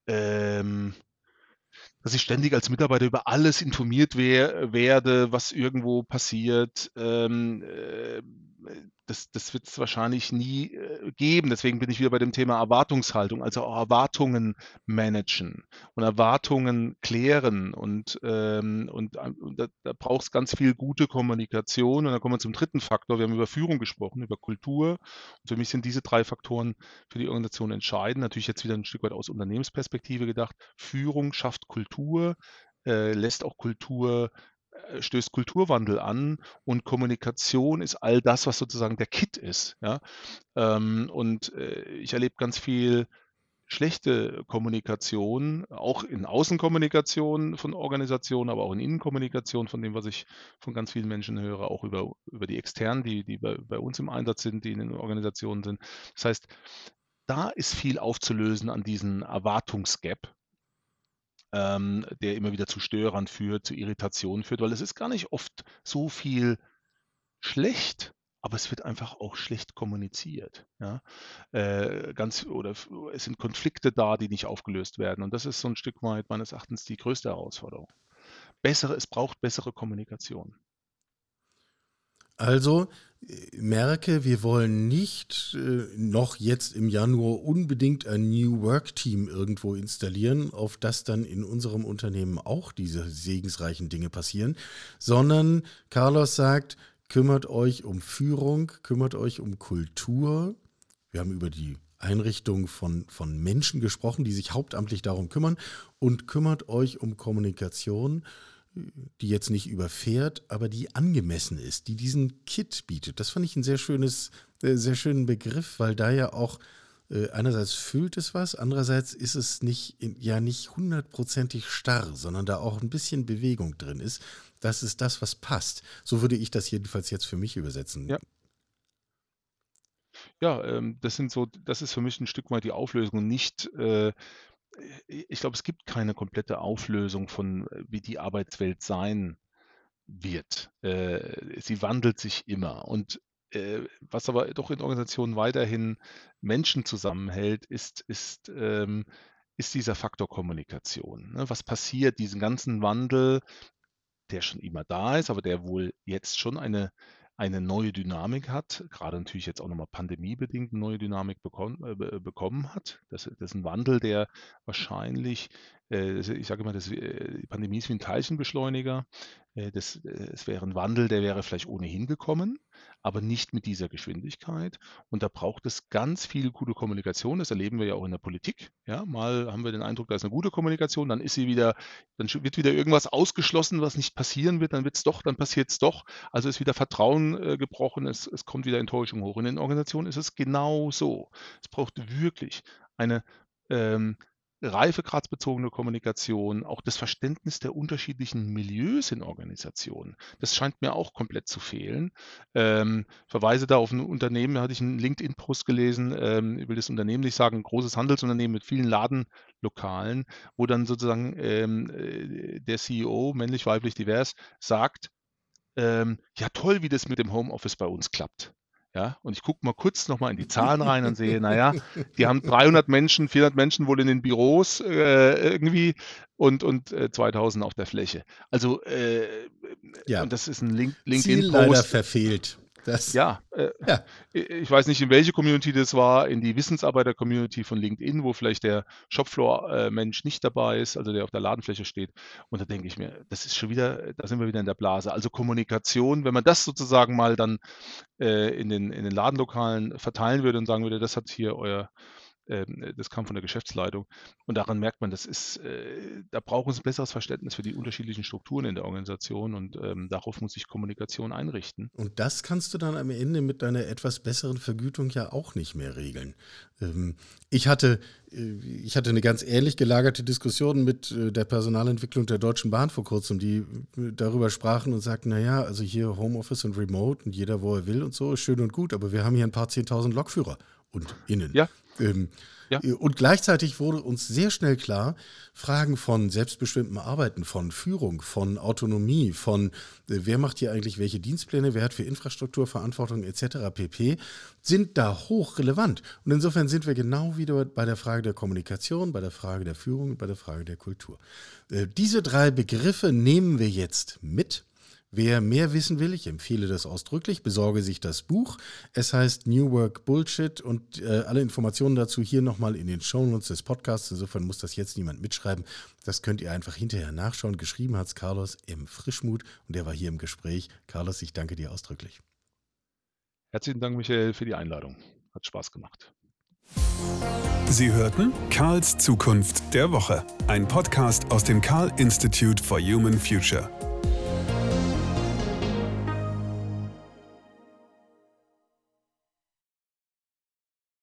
ähm, 0.06 0.94
dass 2.02 2.14
ich 2.14 2.22
ständig 2.22 2.52
als 2.54 2.70
Mitarbeiter 2.70 3.06
über 3.06 3.26
alles 3.26 3.62
informiert 3.62 4.16
wer 4.16 4.72
werde, 4.72 5.32
was 5.32 5.52
irgendwo 5.52 6.02
passiert. 6.02 6.90
Ähm, 6.96 7.62
äh, 7.62 8.22
das, 9.06 9.30
das 9.30 9.52
wird 9.52 9.66
es 9.66 9.78
wahrscheinlich 9.78 10.32
nie 10.32 10.74
äh, 10.74 11.12
geben. 11.16 11.50
Deswegen 11.50 11.78
bin 11.78 11.90
ich 11.90 11.98
wieder 11.98 12.10
bei 12.10 12.18
dem 12.18 12.32
Thema 12.32 12.58
Erwartungshaltung, 12.58 13.42
also 13.42 13.62
auch 13.64 13.76
Erwartungen 13.76 14.54
managen 14.86 15.64
und 15.94 16.02
Erwartungen 16.02 16.96
klären. 17.02 17.74
Und, 17.74 18.18
ähm, 18.22 18.88
und, 18.92 19.16
äh, 19.16 19.32
und 19.40 19.58
da, 19.58 19.66
da 19.82 19.92
braucht 19.92 20.22
es 20.22 20.30
ganz 20.30 20.56
viel 20.56 20.74
gute 20.74 21.06
Kommunikation. 21.06 22.06
Und 22.06 22.12
dann 22.12 22.20
kommen 22.20 22.34
wir 22.34 22.38
zum 22.38 22.52
dritten 22.52 22.80
Faktor. 22.80 23.18
Wir 23.18 23.24
haben 23.24 23.34
über 23.34 23.46
Führung 23.46 23.78
gesprochen, 23.78 24.22
über 24.22 24.36
Kultur. 24.36 24.92
Und 24.92 25.48
für 25.48 25.56
mich 25.56 25.68
sind 25.68 25.84
diese 25.84 26.02
drei 26.02 26.24
Faktoren 26.24 26.74
für 27.08 27.18
die 27.18 27.28
Organisation 27.28 27.72
entscheidend. 27.72 28.22
Natürlich 28.22 28.46
jetzt 28.46 28.64
wieder 28.64 28.74
ein 28.74 28.84
Stück 28.84 29.02
weit 29.02 29.12
aus 29.12 29.28
Unternehmensperspektive 29.28 30.26
gedacht. 30.26 30.54
Führung 30.76 31.32
schafft 31.32 31.68
Kultur, 31.68 31.91
äh, 32.86 33.12
lässt 33.12 33.44
auch 33.44 33.56
Kultur 33.56 34.30
äh, 34.72 35.02
stößt 35.02 35.32
Kulturwandel 35.32 35.98
an 35.98 36.38
und 36.64 36.84
Kommunikation 36.84 37.82
ist 37.82 37.96
all 37.96 38.20
das, 38.20 38.46
was 38.46 38.58
sozusagen 38.58 38.96
der 38.96 39.06
Kit 39.06 39.36
ist. 39.36 39.76
Ja? 39.80 40.00
Ähm, 40.56 41.10
und 41.12 41.52
äh, 41.54 41.82
ich 41.96 42.12
erlebe 42.14 42.34
ganz 42.38 42.58
viel 42.58 43.06
schlechte 43.66 44.44
Kommunikation, 44.46 45.64
auch 45.70 46.04
in 46.04 46.26
Außenkommunikation 46.26 47.56
von 47.56 47.74
Organisationen, 47.74 48.50
aber 48.50 48.64
auch 48.64 48.72
in 48.72 48.80
Innenkommunikation 48.80 49.66
von 49.66 49.80
dem, 49.80 49.94
was 49.94 50.06
ich 50.06 50.26
von 50.60 50.74
ganz 50.74 50.92
vielen 50.92 51.08
Menschen 51.08 51.40
höre, 51.40 51.70
auch 51.70 51.82
über, 51.82 52.12
über 52.26 52.46
die 52.46 52.58
externen, 52.58 53.02
die, 53.02 53.24
die 53.24 53.38
bei, 53.38 53.56
bei 53.56 53.78
uns 53.78 53.98
im 53.98 54.10
Einsatz 54.10 54.42
sind, 54.42 54.64
die 54.64 54.72
in 54.72 54.78
den 54.78 54.92
Organisationen 54.92 55.62
sind. 55.62 55.80
Das 56.14 56.26
heißt, 56.26 56.48
da 57.26 57.48
ist 57.48 57.74
viel 57.74 57.98
aufzulösen 57.98 58.68
an 58.68 58.82
diesen 58.82 59.22
Erwartungsgap, 59.22 60.34
ähm, 61.52 62.06
der 62.20 62.36
immer 62.36 62.52
wieder 62.52 62.66
zu 62.66 62.80
Störern 62.80 63.26
führt, 63.26 63.66
zu 63.66 63.74
Irritationen 63.74 64.44
führt, 64.44 64.60
weil 64.60 64.72
es 64.72 64.80
ist 64.80 64.94
gar 64.94 65.08
nicht 65.08 65.32
oft 65.32 65.64
so 65.84 66.08
viel 66.08 66.58
schlecht, 67.40 68.14
aber 68.40 68.56
es 68.56 68.70
wird 68.70 68.84
einfach 68.84 69.14
auch 69.14 69.36
schlecht 69.36 69.74
kommuniziert. 69.74 70.66
Ja? 70.80 71.00
Äh, 71.52 72.14
ganz, 72.14 72.44
oder 72.44 72.74
es 73.12 73.24
sind 73.24 73.38
Konflikte 73.38 73.92
da, 73.92 74.16
die 74.16 74.28
nicht 74.28 74.46
aufgelöst 74.46 74.98
werden. 74.98 75.22
Und 75.22 75.32
das 75.32 75.46
ist 75.46 75.60
so 75.60 75.68
ein 75.68 75.76
Stück 75.76 76.02
weit 76.02 76.28
meines 76.28 76.52
Erachtens 76.52 76.84
die 76.84 76.96
größte 76.96 77.28
Herausforderung. 77.28 77.88
Bessere, 78.62 78.94
es 78.94 79.06
braucht 79.06 79.40
bessere 79.40 79.72
Kommunikation. 79.72 80.56
Also 82.36 82.88
merke, 83.56 84.24
wir 84.24 84.42
wollen 84.42 84.88
nicht 84.88 85.56
äh, 85.56 85.86
noch 85.96 86.36
jetzt 86.36 86.74
im 86.74 86.88
Januar 86.88 87.44
unbedingt 87.44 88.06
ein 88.06 88.30
New 88.30 88.62
Work 88.62 88.96
Team 88.96 89.28
irgendwo 89.28 89.74
installieren, 89.74 90.52
auf 90.52 90.76
das 90.76 91.04
dann 91.04 91.24
in 91.24 91.44
unserem 91.44 91.84
Unternehmen 91.84 92.38
auch 92.38 92.72
diese 92.72 93.08
segensreichen 93.08 93.88
Dinge 93.88 94.10
passieren, 94.10 94.56
sondern 94.98 95.62
Carlos 95.88 96.34
sagt, 96.34 96.76
kümmert 97.08 97.46
euch 97.46 97.84
um 97.84 98.00
Führung, 98.00 98.72
kümmert 98.82 99.14
euch 99.14 99.38
um 99.38 99.58
Kultur. 99.58 100.56
Wir 101.10 101.20
haben 101.20 101.32
über 101.32 101.50
die 101.50 101.76
Einrichtung 101.98 102.66
von, 102.66 103.04
von 103.08 103.38
Menschen 103.38 103.80
gesprochen, 103.80 104.24
die 104.24 104.32
sich 104.32 104.52
hauptamtlich 104.52 105.02
darum 105.02 105.28
kümmern 105.28 105.56
und 106.00 106.26
kümmert 106.26 106.68
euch 106.68 107.00
um 107.00 107.16
Kommunikation 107.16 108.24
die 108.74 109.28
jetzt 109.28 109.50
nicht 109.50 109.68
überfährt, 109.68 110.42
aber 110.48 110.68
die 110.68 110.94
angemessen 110.94 111.58
ist, 111.58 111.88
die 111.88 111.96
diesen 111.96 112.44
Kit 112.44 112.86
bietet. 112.86 113.20
Das 113.20 113.30
fand 113.30 113.44
ich 113.44 113.56
ein 113.56 113.62
sehr 113.62 113.78
schönes, 113.78 114.30
äh, 114.62 114.76
sehr 114.76 114.94
schönen 114.94 115.26
Begriff, 115.26 115.78
weil 115.78 115.94
da 115.94 116.10
ja 116.10 116.32
auch 116.32 116.58
äh, 117.10 117.28
einerseits 117.30 117.74
füllt 117.74 118.16
es 118.16 118.32
was, 118.32 118.54
andererseits 118.54 119.12
ist 119.12 119.34
es 119.34 119.62
nicht, 119.62 119.96
ja 120.00 120.40
nicht 120.40 120.76
hundertprozentig 120.76 121.68
starr, 121.68 122.14
sondern 122.14 122.46
da 122.46 122.56
auch 122.56 122.80
ein 122.80 122.88
bisschen 122.90 123.26
Bewegung 123.26 123.76
drin 123.76 124.00
ist. 124.00 124.22
Das 124.60 124.82
ist 124.82 125.00
das, 125.00 125.20
was 125.20 125.34
passt. 125.34 125.82
So 126.04 126.22
würde 126.22 126.36
ich 126.36 126.50
das 126.50 126.70
jedenfalls 126.70 127.10
jetzt 127.10 127.26
für 127.26 127.36
mich 127.36 127.56
übersetzen. 127.56 128.08
Ja. 128.08 128.18
Ja, 130.40 130.62
ähm, 130.64 130.98
das 131.00 131.16
sind 131.16 131.32
so, 131.32 131.46
das 131.46 131.82
ist 131.82 131.92
für 131.92 132.00
mich 132.00 132.20
ein 132.20 132.26
Stück 132.26 132.50
weit 132.50 132.64
die 132.64 132.72
Auflösung, 132.72 133.26
nicht 133.26 133.72
äh, 133.74 134.12
ich 135.06 135.40
glaube, 135.40 135.54
es 135.54 135.62
gibt 135.62 135.86
keine 135.86 136.14
komplette 136.14 136.58
Auflösung 136.58 137.28
von, 137.28 137.66
äh, 137.68 137.84
wie 137.88 138.00
die 138.00 138.18
Arbeitswelt 138.18 138.82
sein 138.82 139.36
wird. 140.06 140.70
Äh, 140.82 141.60
sie 141.60 141.82
wandelt 141.82 142.18
sich 142.18 142.46
immer. 142.46 142.88
Und 142.88 143.20
äh, 143.50 143.80
was 144.00 144.28
aber 144.28 144.52
doch 144.54 144.70
in 144.70 144.80
Organisationen 144.80 145.36
weiterhin 145.36 145.98
Menschen 146.40 146.84
zusammenhält, 146.84 147.66
ist, 147.66 148.00
ist, 148.08 148.48
ähm, 148.48 149.04
ist 149.56 149.74
dieser 149.74 149.94
Faktor 149.94 150.28
Kommunikation. 150.28 151.32
Ne? 151.34 151.48
Was 151.48 151.62
passiert, 151.62 152.18
diesen 152.18 152.40
ganzen 152.40 152.82
Wandel, 152.82 153.40
der 154.30 154.40
schon 154.40 154.60
immer 154.60 154.84
da 154.84 155.18
ist, 155.18 155.30
aber 155.30 155.42
der 155.42 155.64
wohl 155.64 155.92
jetzt 156.04 156.38
schon 156.38 156.58
eine, 156.58 156.92
eine 157.42 157.60
neue 157.60 157.92
Dynamik 157.92 158.50
hat, 158.50 158.84
gerade 158.88 159.18
natürlich 159.18 159.46
jetzt 159.46 159.60
auch 159.60 159.66
nochmal 159.66 159.88
pandemiebedingt 159.90 160.72
eine 160.72 160.78
neue 160.78 160.98
Dynamik 160.98 161.42
bekommen, 161.42 161.82
äh, 161.82 162.20
bekommen 162.20 162.72
hat. 162.72 163.00
Das, 163.08 163.24
das, 163.24 163.50
ist 163.50 163.54
ein 163.56 163.64
Wandel, 163.64 163.98
der 163.98 164.28
wahrscheinlich, 164.64 165.50
ich 165.92 166.46
sage 166.46 166.62
immer, 166.62 166.72
das, 166.72 166.90
äh, 166.90 167.40
die 167.40 167.46
Pandemie 167.46 167.78
ist 167.78 167.88
wie 167.88 167.94
ein 167.94 167.98
Teilchenbeschleuniger. 167.98 169.06
Äh, 169.54 169.70
das, 169.70 169.96
äh, 170.04 170.30
es 170.32 170.46
wäre 170.46 170.64
ein 170.64 170.74
Wandel, 170.74 171.08
der 171.08 171.22
wäre 171.22 171.42
vielleicht 171.42 171.66
ohnehin 171.66 172.06
gekommen 172.06 172.58
aber 173.02 173.20
nicht 173.20 173.52
mit 173.52 173.66
dieser 173.66 173.88
Geschwindigkeit. 173.88 174.78
Und 175.10 175.22
da 175.22 175.28
braucht 175.28 175.66
es 175.66 175.88
ganz 175.88 176.24
viel 176.24 176.50
gute 176.50 176.72
Kommunikation. 176.72 177.40
Das 177.40 177.50
erleben 177.50 177.78
wir 177.78 177.86
ja 177.86 177.94
auch 177.94 178.04
in 178.04 178.12
der 178.12 178.18
Politik. 178.18 178.70
Ja, 178.86 179.04
mal 179.04 179.50
haben 179.50 179.64
wir 179.64 179.72
den 179.72 179.82
Eindruck, 179.82 180.08
da 180.08 180.14
ist 180.14 180.24
eine 180.24 180.30
gute 180.30 180.50
Kommunikation, 180.50 181.08
dann 181.08 181.20
ist 181.20 181.34
sie 181.34 181.46
wieder, 181.46 181.74
dann 182.16 182.28
wird 182.32 182.56
wieder 182.56 182.72
irgendwas 182.72 183.06
ausgeschlossen, 183.06 183.80
was 183.80 183.96
nicht 183.96 184.14
passieren 184.14 184.60
wird, 184.60 184.72
dann 184.72 184.84
wird 184.84 184.96
es 184.96 185.02
doch, 185.02 185.22
dann 185.22 185.36
passiert 185.36 185.70
es 185.70 185.78
doch. 185.78 186.04
Also 186.30 186.48
ist 186.48 186.60
wieder 186.60 186.74
Vertrauen 186.74 187.42
äh, 187.42 187.56
gebrochen, 187.56 188.06
es, 188.06 188.26
es 188.26 188.44
kommt 188.44 188.66
wieder 188.66 188.78
Enttäuschung 188.78 189.22
hoch. 189.22 189.36
In 189.36 189.44
den 189.44 189.58
Organisationen 189.58 190.08
ist 190.08 190.16
es 190.16 190.34
genau 190.34 190.90
so. 190.90 191.30
Es 191.60 191.68
braucht 191.68 191.94
wirklich 192.20 192.62
eine 192.96 193.24
ähm, 193.68 194.16
reifegradsbezogene 194.62 195.70
Kommunikation, 195.70 196.64
auch 196.64 196.80
das 196.80 196.96
Verständnis 196.96 197.58
der 197.58 197.74
unterschiedlichen 197.74 198.46
Milieus 198.52 199.12
in 199.12 199.22
Organisationen. 199.22 200.16
Das 200.38 200.54
scheint 200.54 200.80
mir 200.80 200.94
auch 200.94 201.12
komplett 201.12 201.48
zu 201.48 201.60
fehlen. 201.60 202.12
Ähm, 202.54 203.06
verweise 203.26 203.66
da 203.66 203.76
auf 203.76 203.92
ein 203.92 204.00
Unternehmen, 204.00 204.54
da 204.54 204.62
hatte 204.62 204.72
ich 204.72 204.80
einen 204.80 204.98
LinkedIn-Post 204.98 205.66
gelesen, 205.66 206.14
ähm, 206.18 206.58
ich 206.58 206.68
will 206.68 206.76
das 206.76 206.90
Unternehmen 206.90 207.24
nicht 207.24 207.34
sagen, 207.34 207.58
ein 207.58 207.62
großes 207.62 207.96
Handelsunternehmen 207.96 208.52
mit 208.52 208.64
vielen 208.64 208.88
Ladenlokalen, 208.88 210.24
wo 210.56 210.66
dann 210.66 210.86
sozusagen 210.86 211.34
ähm, 211.38 211.90
äh, 211.90 212.60
der 212.60 212.78
CEO, 212.78 213.32
männlich, 213.34 213.66
weiblich, 213.66 213.94
divers, 213.94 214.34
sagt, 214.60 215.10
ähm, 215.76 216.18
ja 216.36 216.48
toll, 216.52 216.82
wie 216.82 216.88
das 216.88 217.08
mit 217.08 217.18
dem 217.18 217.32
Homeoffice 217.32 217.76
bei 217.76 217.86
uns 217.86 218.10
klappt. 218.10 218.52
Ja, 218.94 219.16
und 219.22 219.32
ich 219.32 219.42
gucke 219.42 219.60
mal 219.62 219.72
kurz 219.72 220.08
nochmal 220.08 220.32
in 220.32 220.36
die 220.36 220.48
Zahlen 220.48 220.82
rein 220.82 221.06
und 221.06 221.16
sehe, 221.16 221.40
naja, 221.40 221.72
die 222.18 222.26
haben 222.26 222.42
300 222.42 222.88
Menschen, 222.88 223.28
400 223.28 223.56
Menschen 223.56 223.86
wohl 223.86 223.98
in 224.00 224.06
den 224.06 224.20
Büros 224.20 224.80
äh, 224.80 225.52
irgendwie 225.52 225.94
und, 226.36 226.62
und 226.62 226.92
äh, 226.92 227.10
2000 227.10 227.64
auf 227.64 227.72
der 227.72 227.86
Fläche. 227.86 228.24
Also, 228.50 228.82
äh, 228.82 229.26
ja. 230.06 230.22
und 230.22 230.30
das 230.30 230.46
ist 230.46 230.60
ein 230.60 230.70
Link 230.70 230.94
LinkedIn-Post. 231.06 231.52
Ziel 231.52 231.68
leider 231.68 231.84
verfehlt. 231.84 232.58
Das, 232.84 233.12
ja, 233.12 233.40
äh, 233.52 233.70
ja, 233.86 234.04
ich 234.32 234.70
weiß 234.70 234.88
nicht, 234.88 235.00
in 235.00 235.10
welche 235.10 235.32
Community 235.32 235.72
das 235.72 235.94
war, 235.94 236.28
in 236.28 236.40
die 236.40 236.56
Wissensarbeiter-Community 236.56 237.62
von 237.62 237.78
LinkedIn, 237.78 238.24
wo 238.24 238.32
vielleicht 238.32 238.64
der 238.64 238.84
Shopfloor-Mensch 239.08 240.24
nicht 240.24 240.42
dabei 240.42 240.80
ist, 240.80 240.96
also 240.96 241.12
der 241.12 241.22
auf 241.24 241.30
der 241.30 241.40
Ladenfläche 241.40 241.84
steht. 241.84 242.10
Und 242.48 242.60
da 242.60 242.64
denke 242.64 242.88
ich 242.88 242.98
mir, 242.98 243.24
das 243.28 243.46
ist 243.46 243.56
schon 243.56 243.70
wieder, 243.70 244.12
da 244.14 244.26
sind 244.26 244.40
wir 244.40 244.48
wieder 244.48 244.60
in 244.60 244.66
der 244.66 244.74
Blase. 244.74 245.12
Also 245.12 245.30
Kommunikation, 245.30 246.24
wenn 246.24 246.34
man 246.34 246.44
das 246.44 246.64
sozusagen 246.64 247.14
mal 247.14 247.36
dann 247.36 247.58
äh, 248.20 248.48
in, 248.58 248.68
den, 248.68 248.92
in 248.92 249.04
den 249.04 249.12
Ladenlokalen 249.12 249.98
verteilen 249.98 250.42
würde 250.42 250.58
und 250.58 250.66
sagen 250.66 250.82
würde, 250.82 250.98
das 250.98 251.16
hat 251.16 251.30
hier 251.30 251.56
euer 251.56 251.88
das 252.96 253.10
kam 253.10 253.26
von 253.26 253.34
der 253.34 253.42
Geschäftsleitung. 253.42 254.06
Und 254.46 254.56
daran 254.56 254.78
merkt 254.78 255.00
man, 255.00 255.10
das 255.10 255.26
ist, 255.26 255.58
äh, 255.58 256.22
da 256.30 256.40
braucht 256.40 256.70
es 256.70 256.78
ein 256.78 256.82
besseres 256.82 257.12
Verständnis 257.12 257.54
für 257.54 257.62
die 257.62 257.74
unterschiedlichen 257.74 258.24
Strukturen 258.24 258.64
in 258.64 258.74
der 258.74 258.84
Organisation 258.84 259.54
und 259.54 259.76
ähm, 259.76 260.08
darauf 260.08 260.40
muss 260.40 260.52
sich 260.52 260.66
Kommunikation 260.66 261.32
einrichten. 261.32 261.90
Und 261.96 262.18
das 262.18 262.42
kannst 262.42 262.74
du 262.74 262.78
dann 262.78 262.96
am 262.96 263.10
Ende 263.10 263.40
mit 263.40 263.62
deiner 263.62 263.86
etwas 263.86 264.20
besseren 264.20 264.58
Vergütung 264.58 265.10
ja 265.10 265.32
auch 265.32 265.54
nicht 265.54 265.74
mehr 265.74 265.96
regeln. 265.96 266.34
Ähm, 266.80 267.16
ich 267.50 267.68
hatte, 267.68 268.00
äh, 268.32 268.54
ich 268.84 268.96
hatte 268.96 269.10
eine 269.10 269.20
ganz 269.20 269.42
ähnlich 269.42 269.76
gelagerte 269.76 270.22
Diskussion 270.22 270.84
mit 270.84 271.10
äh, 271.12 271.32
der 271.32 271.44
Personalentwicklung 271.44 272.26
der 272.26 272.38
Deutschen 272.38 272.70
Bahn 272.70 272.90
vor 272.90 273.04
kurzem, 273.04 273.38
die 273.38 273.64
darüber 273.96 274.50
sprachen 274.50 274.92
und 274.92 275.00
sagten, 275.00 275.30
naja, 275.30 275.62
also 275.62 275.82
hier 275.82 276.16
Homeoffice 276.16 276.64
und 276.64 276.76
Remote 276.76 277.24
und 277.24 277.34
jeder, 277.34 277.62
wo 277.62 277.76
er 277.76 277.86
will 277.86 278.02
und 278.02 278.14
so, 278.14 278.32
ist 278.32 278.40
schön 278.40 278.60
und 278.60 278.72
gut, 278.72 278.92
aber 278.92 279.12
wir 279.12 279.24
haben 279.24 279.36
hier 279.36 279.46
ein 279.46 279.52
paar 279.52 279.68
10.000 279.68 280.12
Lokführer 280.12 280.58
und 280.90 281.14
innen. 281.26 281.50
Ja. 281.54 281.68
Ähm, 282.00 282.28
ja. 282.72 282.80
Äh, 282.82 282.92
und 282.92 283.16
gleichzeitig 283.16 283.78
wurde 283.80 284.02
uns 284.02 284.26
sehr 284.26 284.50
schnell 284.50 284.76
klar, 284.76 285.14
Fragen 285.52 285.96
von 285.96 286.30
selbstbestimmtem 286.30 286.96
Arbeiten, 286.96 287.44
von 287.44 287.70
Führung, 287.70 288.22
von 288.22 288.56
Autonomie, 288.56 289.32
von 289.32 289.66
äh, 290.08 290.20
wer 290.24 290.38
macht 290.38 290.58
hier 290.58 290.72
eigentlich 290.72 290.98
welche 290.98 291.20
Dienstpläne, 291.20 291.74
wer 291.74 291.84
hat 291.84 291.94
für 291.94 292.02
Infrastruktur 292.02 292.66
Verantwortung 292.66 293.22
etc. 293.24 293.58
pp. 293.74 294.16
sind 294.62 294.96
da 294.96 295.28
hochrelevant. 295.28 296.02
Und 296.24 296.32
insofern 296.32 296.68
sind 296.68 296.86
wir 296.86 296.94
genau 296.94 297.36
wieder 297.36 297.64
bei 297.66 297.84
der 297.84 297.96
Frage 297.96 298.22
der 298.22 298.32
Kommunikation, 298.32 299.12
bei 299.12 299.20
der 299.20 299.30
Frage 299.30 299.64
der 299.64 299.74
Führung 299.74 300.12
und 300.12 300.18
bei 300.18 300.26
der 300.26 300.36
Frage 300.36 300.64
der 300.64 300.76
Kultur. 300.76 301.18
Äh, 301.70 301.86
diese 301.86 302.22
drei 302.22 302.50
Begriffe 302.50 303.12
nehmen 303.12 303.58
wir 303.58 303.68
jetzt 303.68 304.18
mit 304.22 304.64
Wer 305.14 305.42
mehr 305.42 305.74
wissen 305.74 305.98
will, 305.98 306.14
ich 306.14 306.26
empfehle 306.26 306.66
das 306.66 306.86
ausdrücklich, 306.86 307.42
besorge 307.42 307.82
sich 307.82 308.00
das 308.00 308.22
Buch. 308.22 308.56
Es 308.94 309.12
heißt 309.12 309.46
New 309.46 309.70
Work 309.70 310.06
Bullshit 310.06 310.62
und 310.62 311.02
äh, 311.02 311.24
alle 311.26 311.42
Informationen 311.42 311.96
dazu 311.96 312.22
hier 312.22 312.40
nochmal 312.40 312.76
in 312.76 312.86
den 312.86 313.02
Shownotes 313.02 313.48
des 313.48 313.62
Podcasts. 313.62 314.10
Insofern 314.10 314.44
muss 314.44 314.56
das 314.56 314.74
jetzt 314.74 314.96
niemand 314.96 315.20
mitschreiben. 315.20 315.66
Das 316.06 316.22
könnt 316.22 316.40
ihr 316.40 316.50
einfach 316.50 316.76
hinterher 316.76 317.12
nachschauen. 317.12 317.58
Geschrieben 317.58 317.94
hat 317.98 318.06
es 318.06 318.14
Carlos 318.14 318.56
im 318.64 318.86
Frischmut 318.86 319.44
und 319.68 319.76
der 319.76 319.84
war 319.84 319.92
hier 319.92 320.08
im 320.08 320.16
Gespräch. 320.16 320.70
Carlos, 320.86 321.20
ich 321.20 321.34
danke 321.34 321.56
dir 321.56 321.72
ausdrücklich. 321.72 322.20
Herzlichen 323.50 323.80
Dank, 323.80 323.98
Michael, 323.98 324.32
für 324.32 324.46
die 324.46 324.54
Einladung. 324.54 324.96
Hat 325.34 325.44
Spaß 325.44 325.72
gemacht. 325.72 326.10
Sie 327.68 327.92
hörten 327.92 328.32
Karls 328.48 328.96
Zukunft 328.96 329.74
der 329.74 329.92
Woche, 329.92 330.26
ein 330.46 330.66
Podcast 330.66 331.30
aus 331.30 331.44
dem 331.44 331.60
Karl 331.60 331.92
Institute 331.98 332.64
for 332.64 332.80
Human 332.80 333.18
Future. 333.18 333.91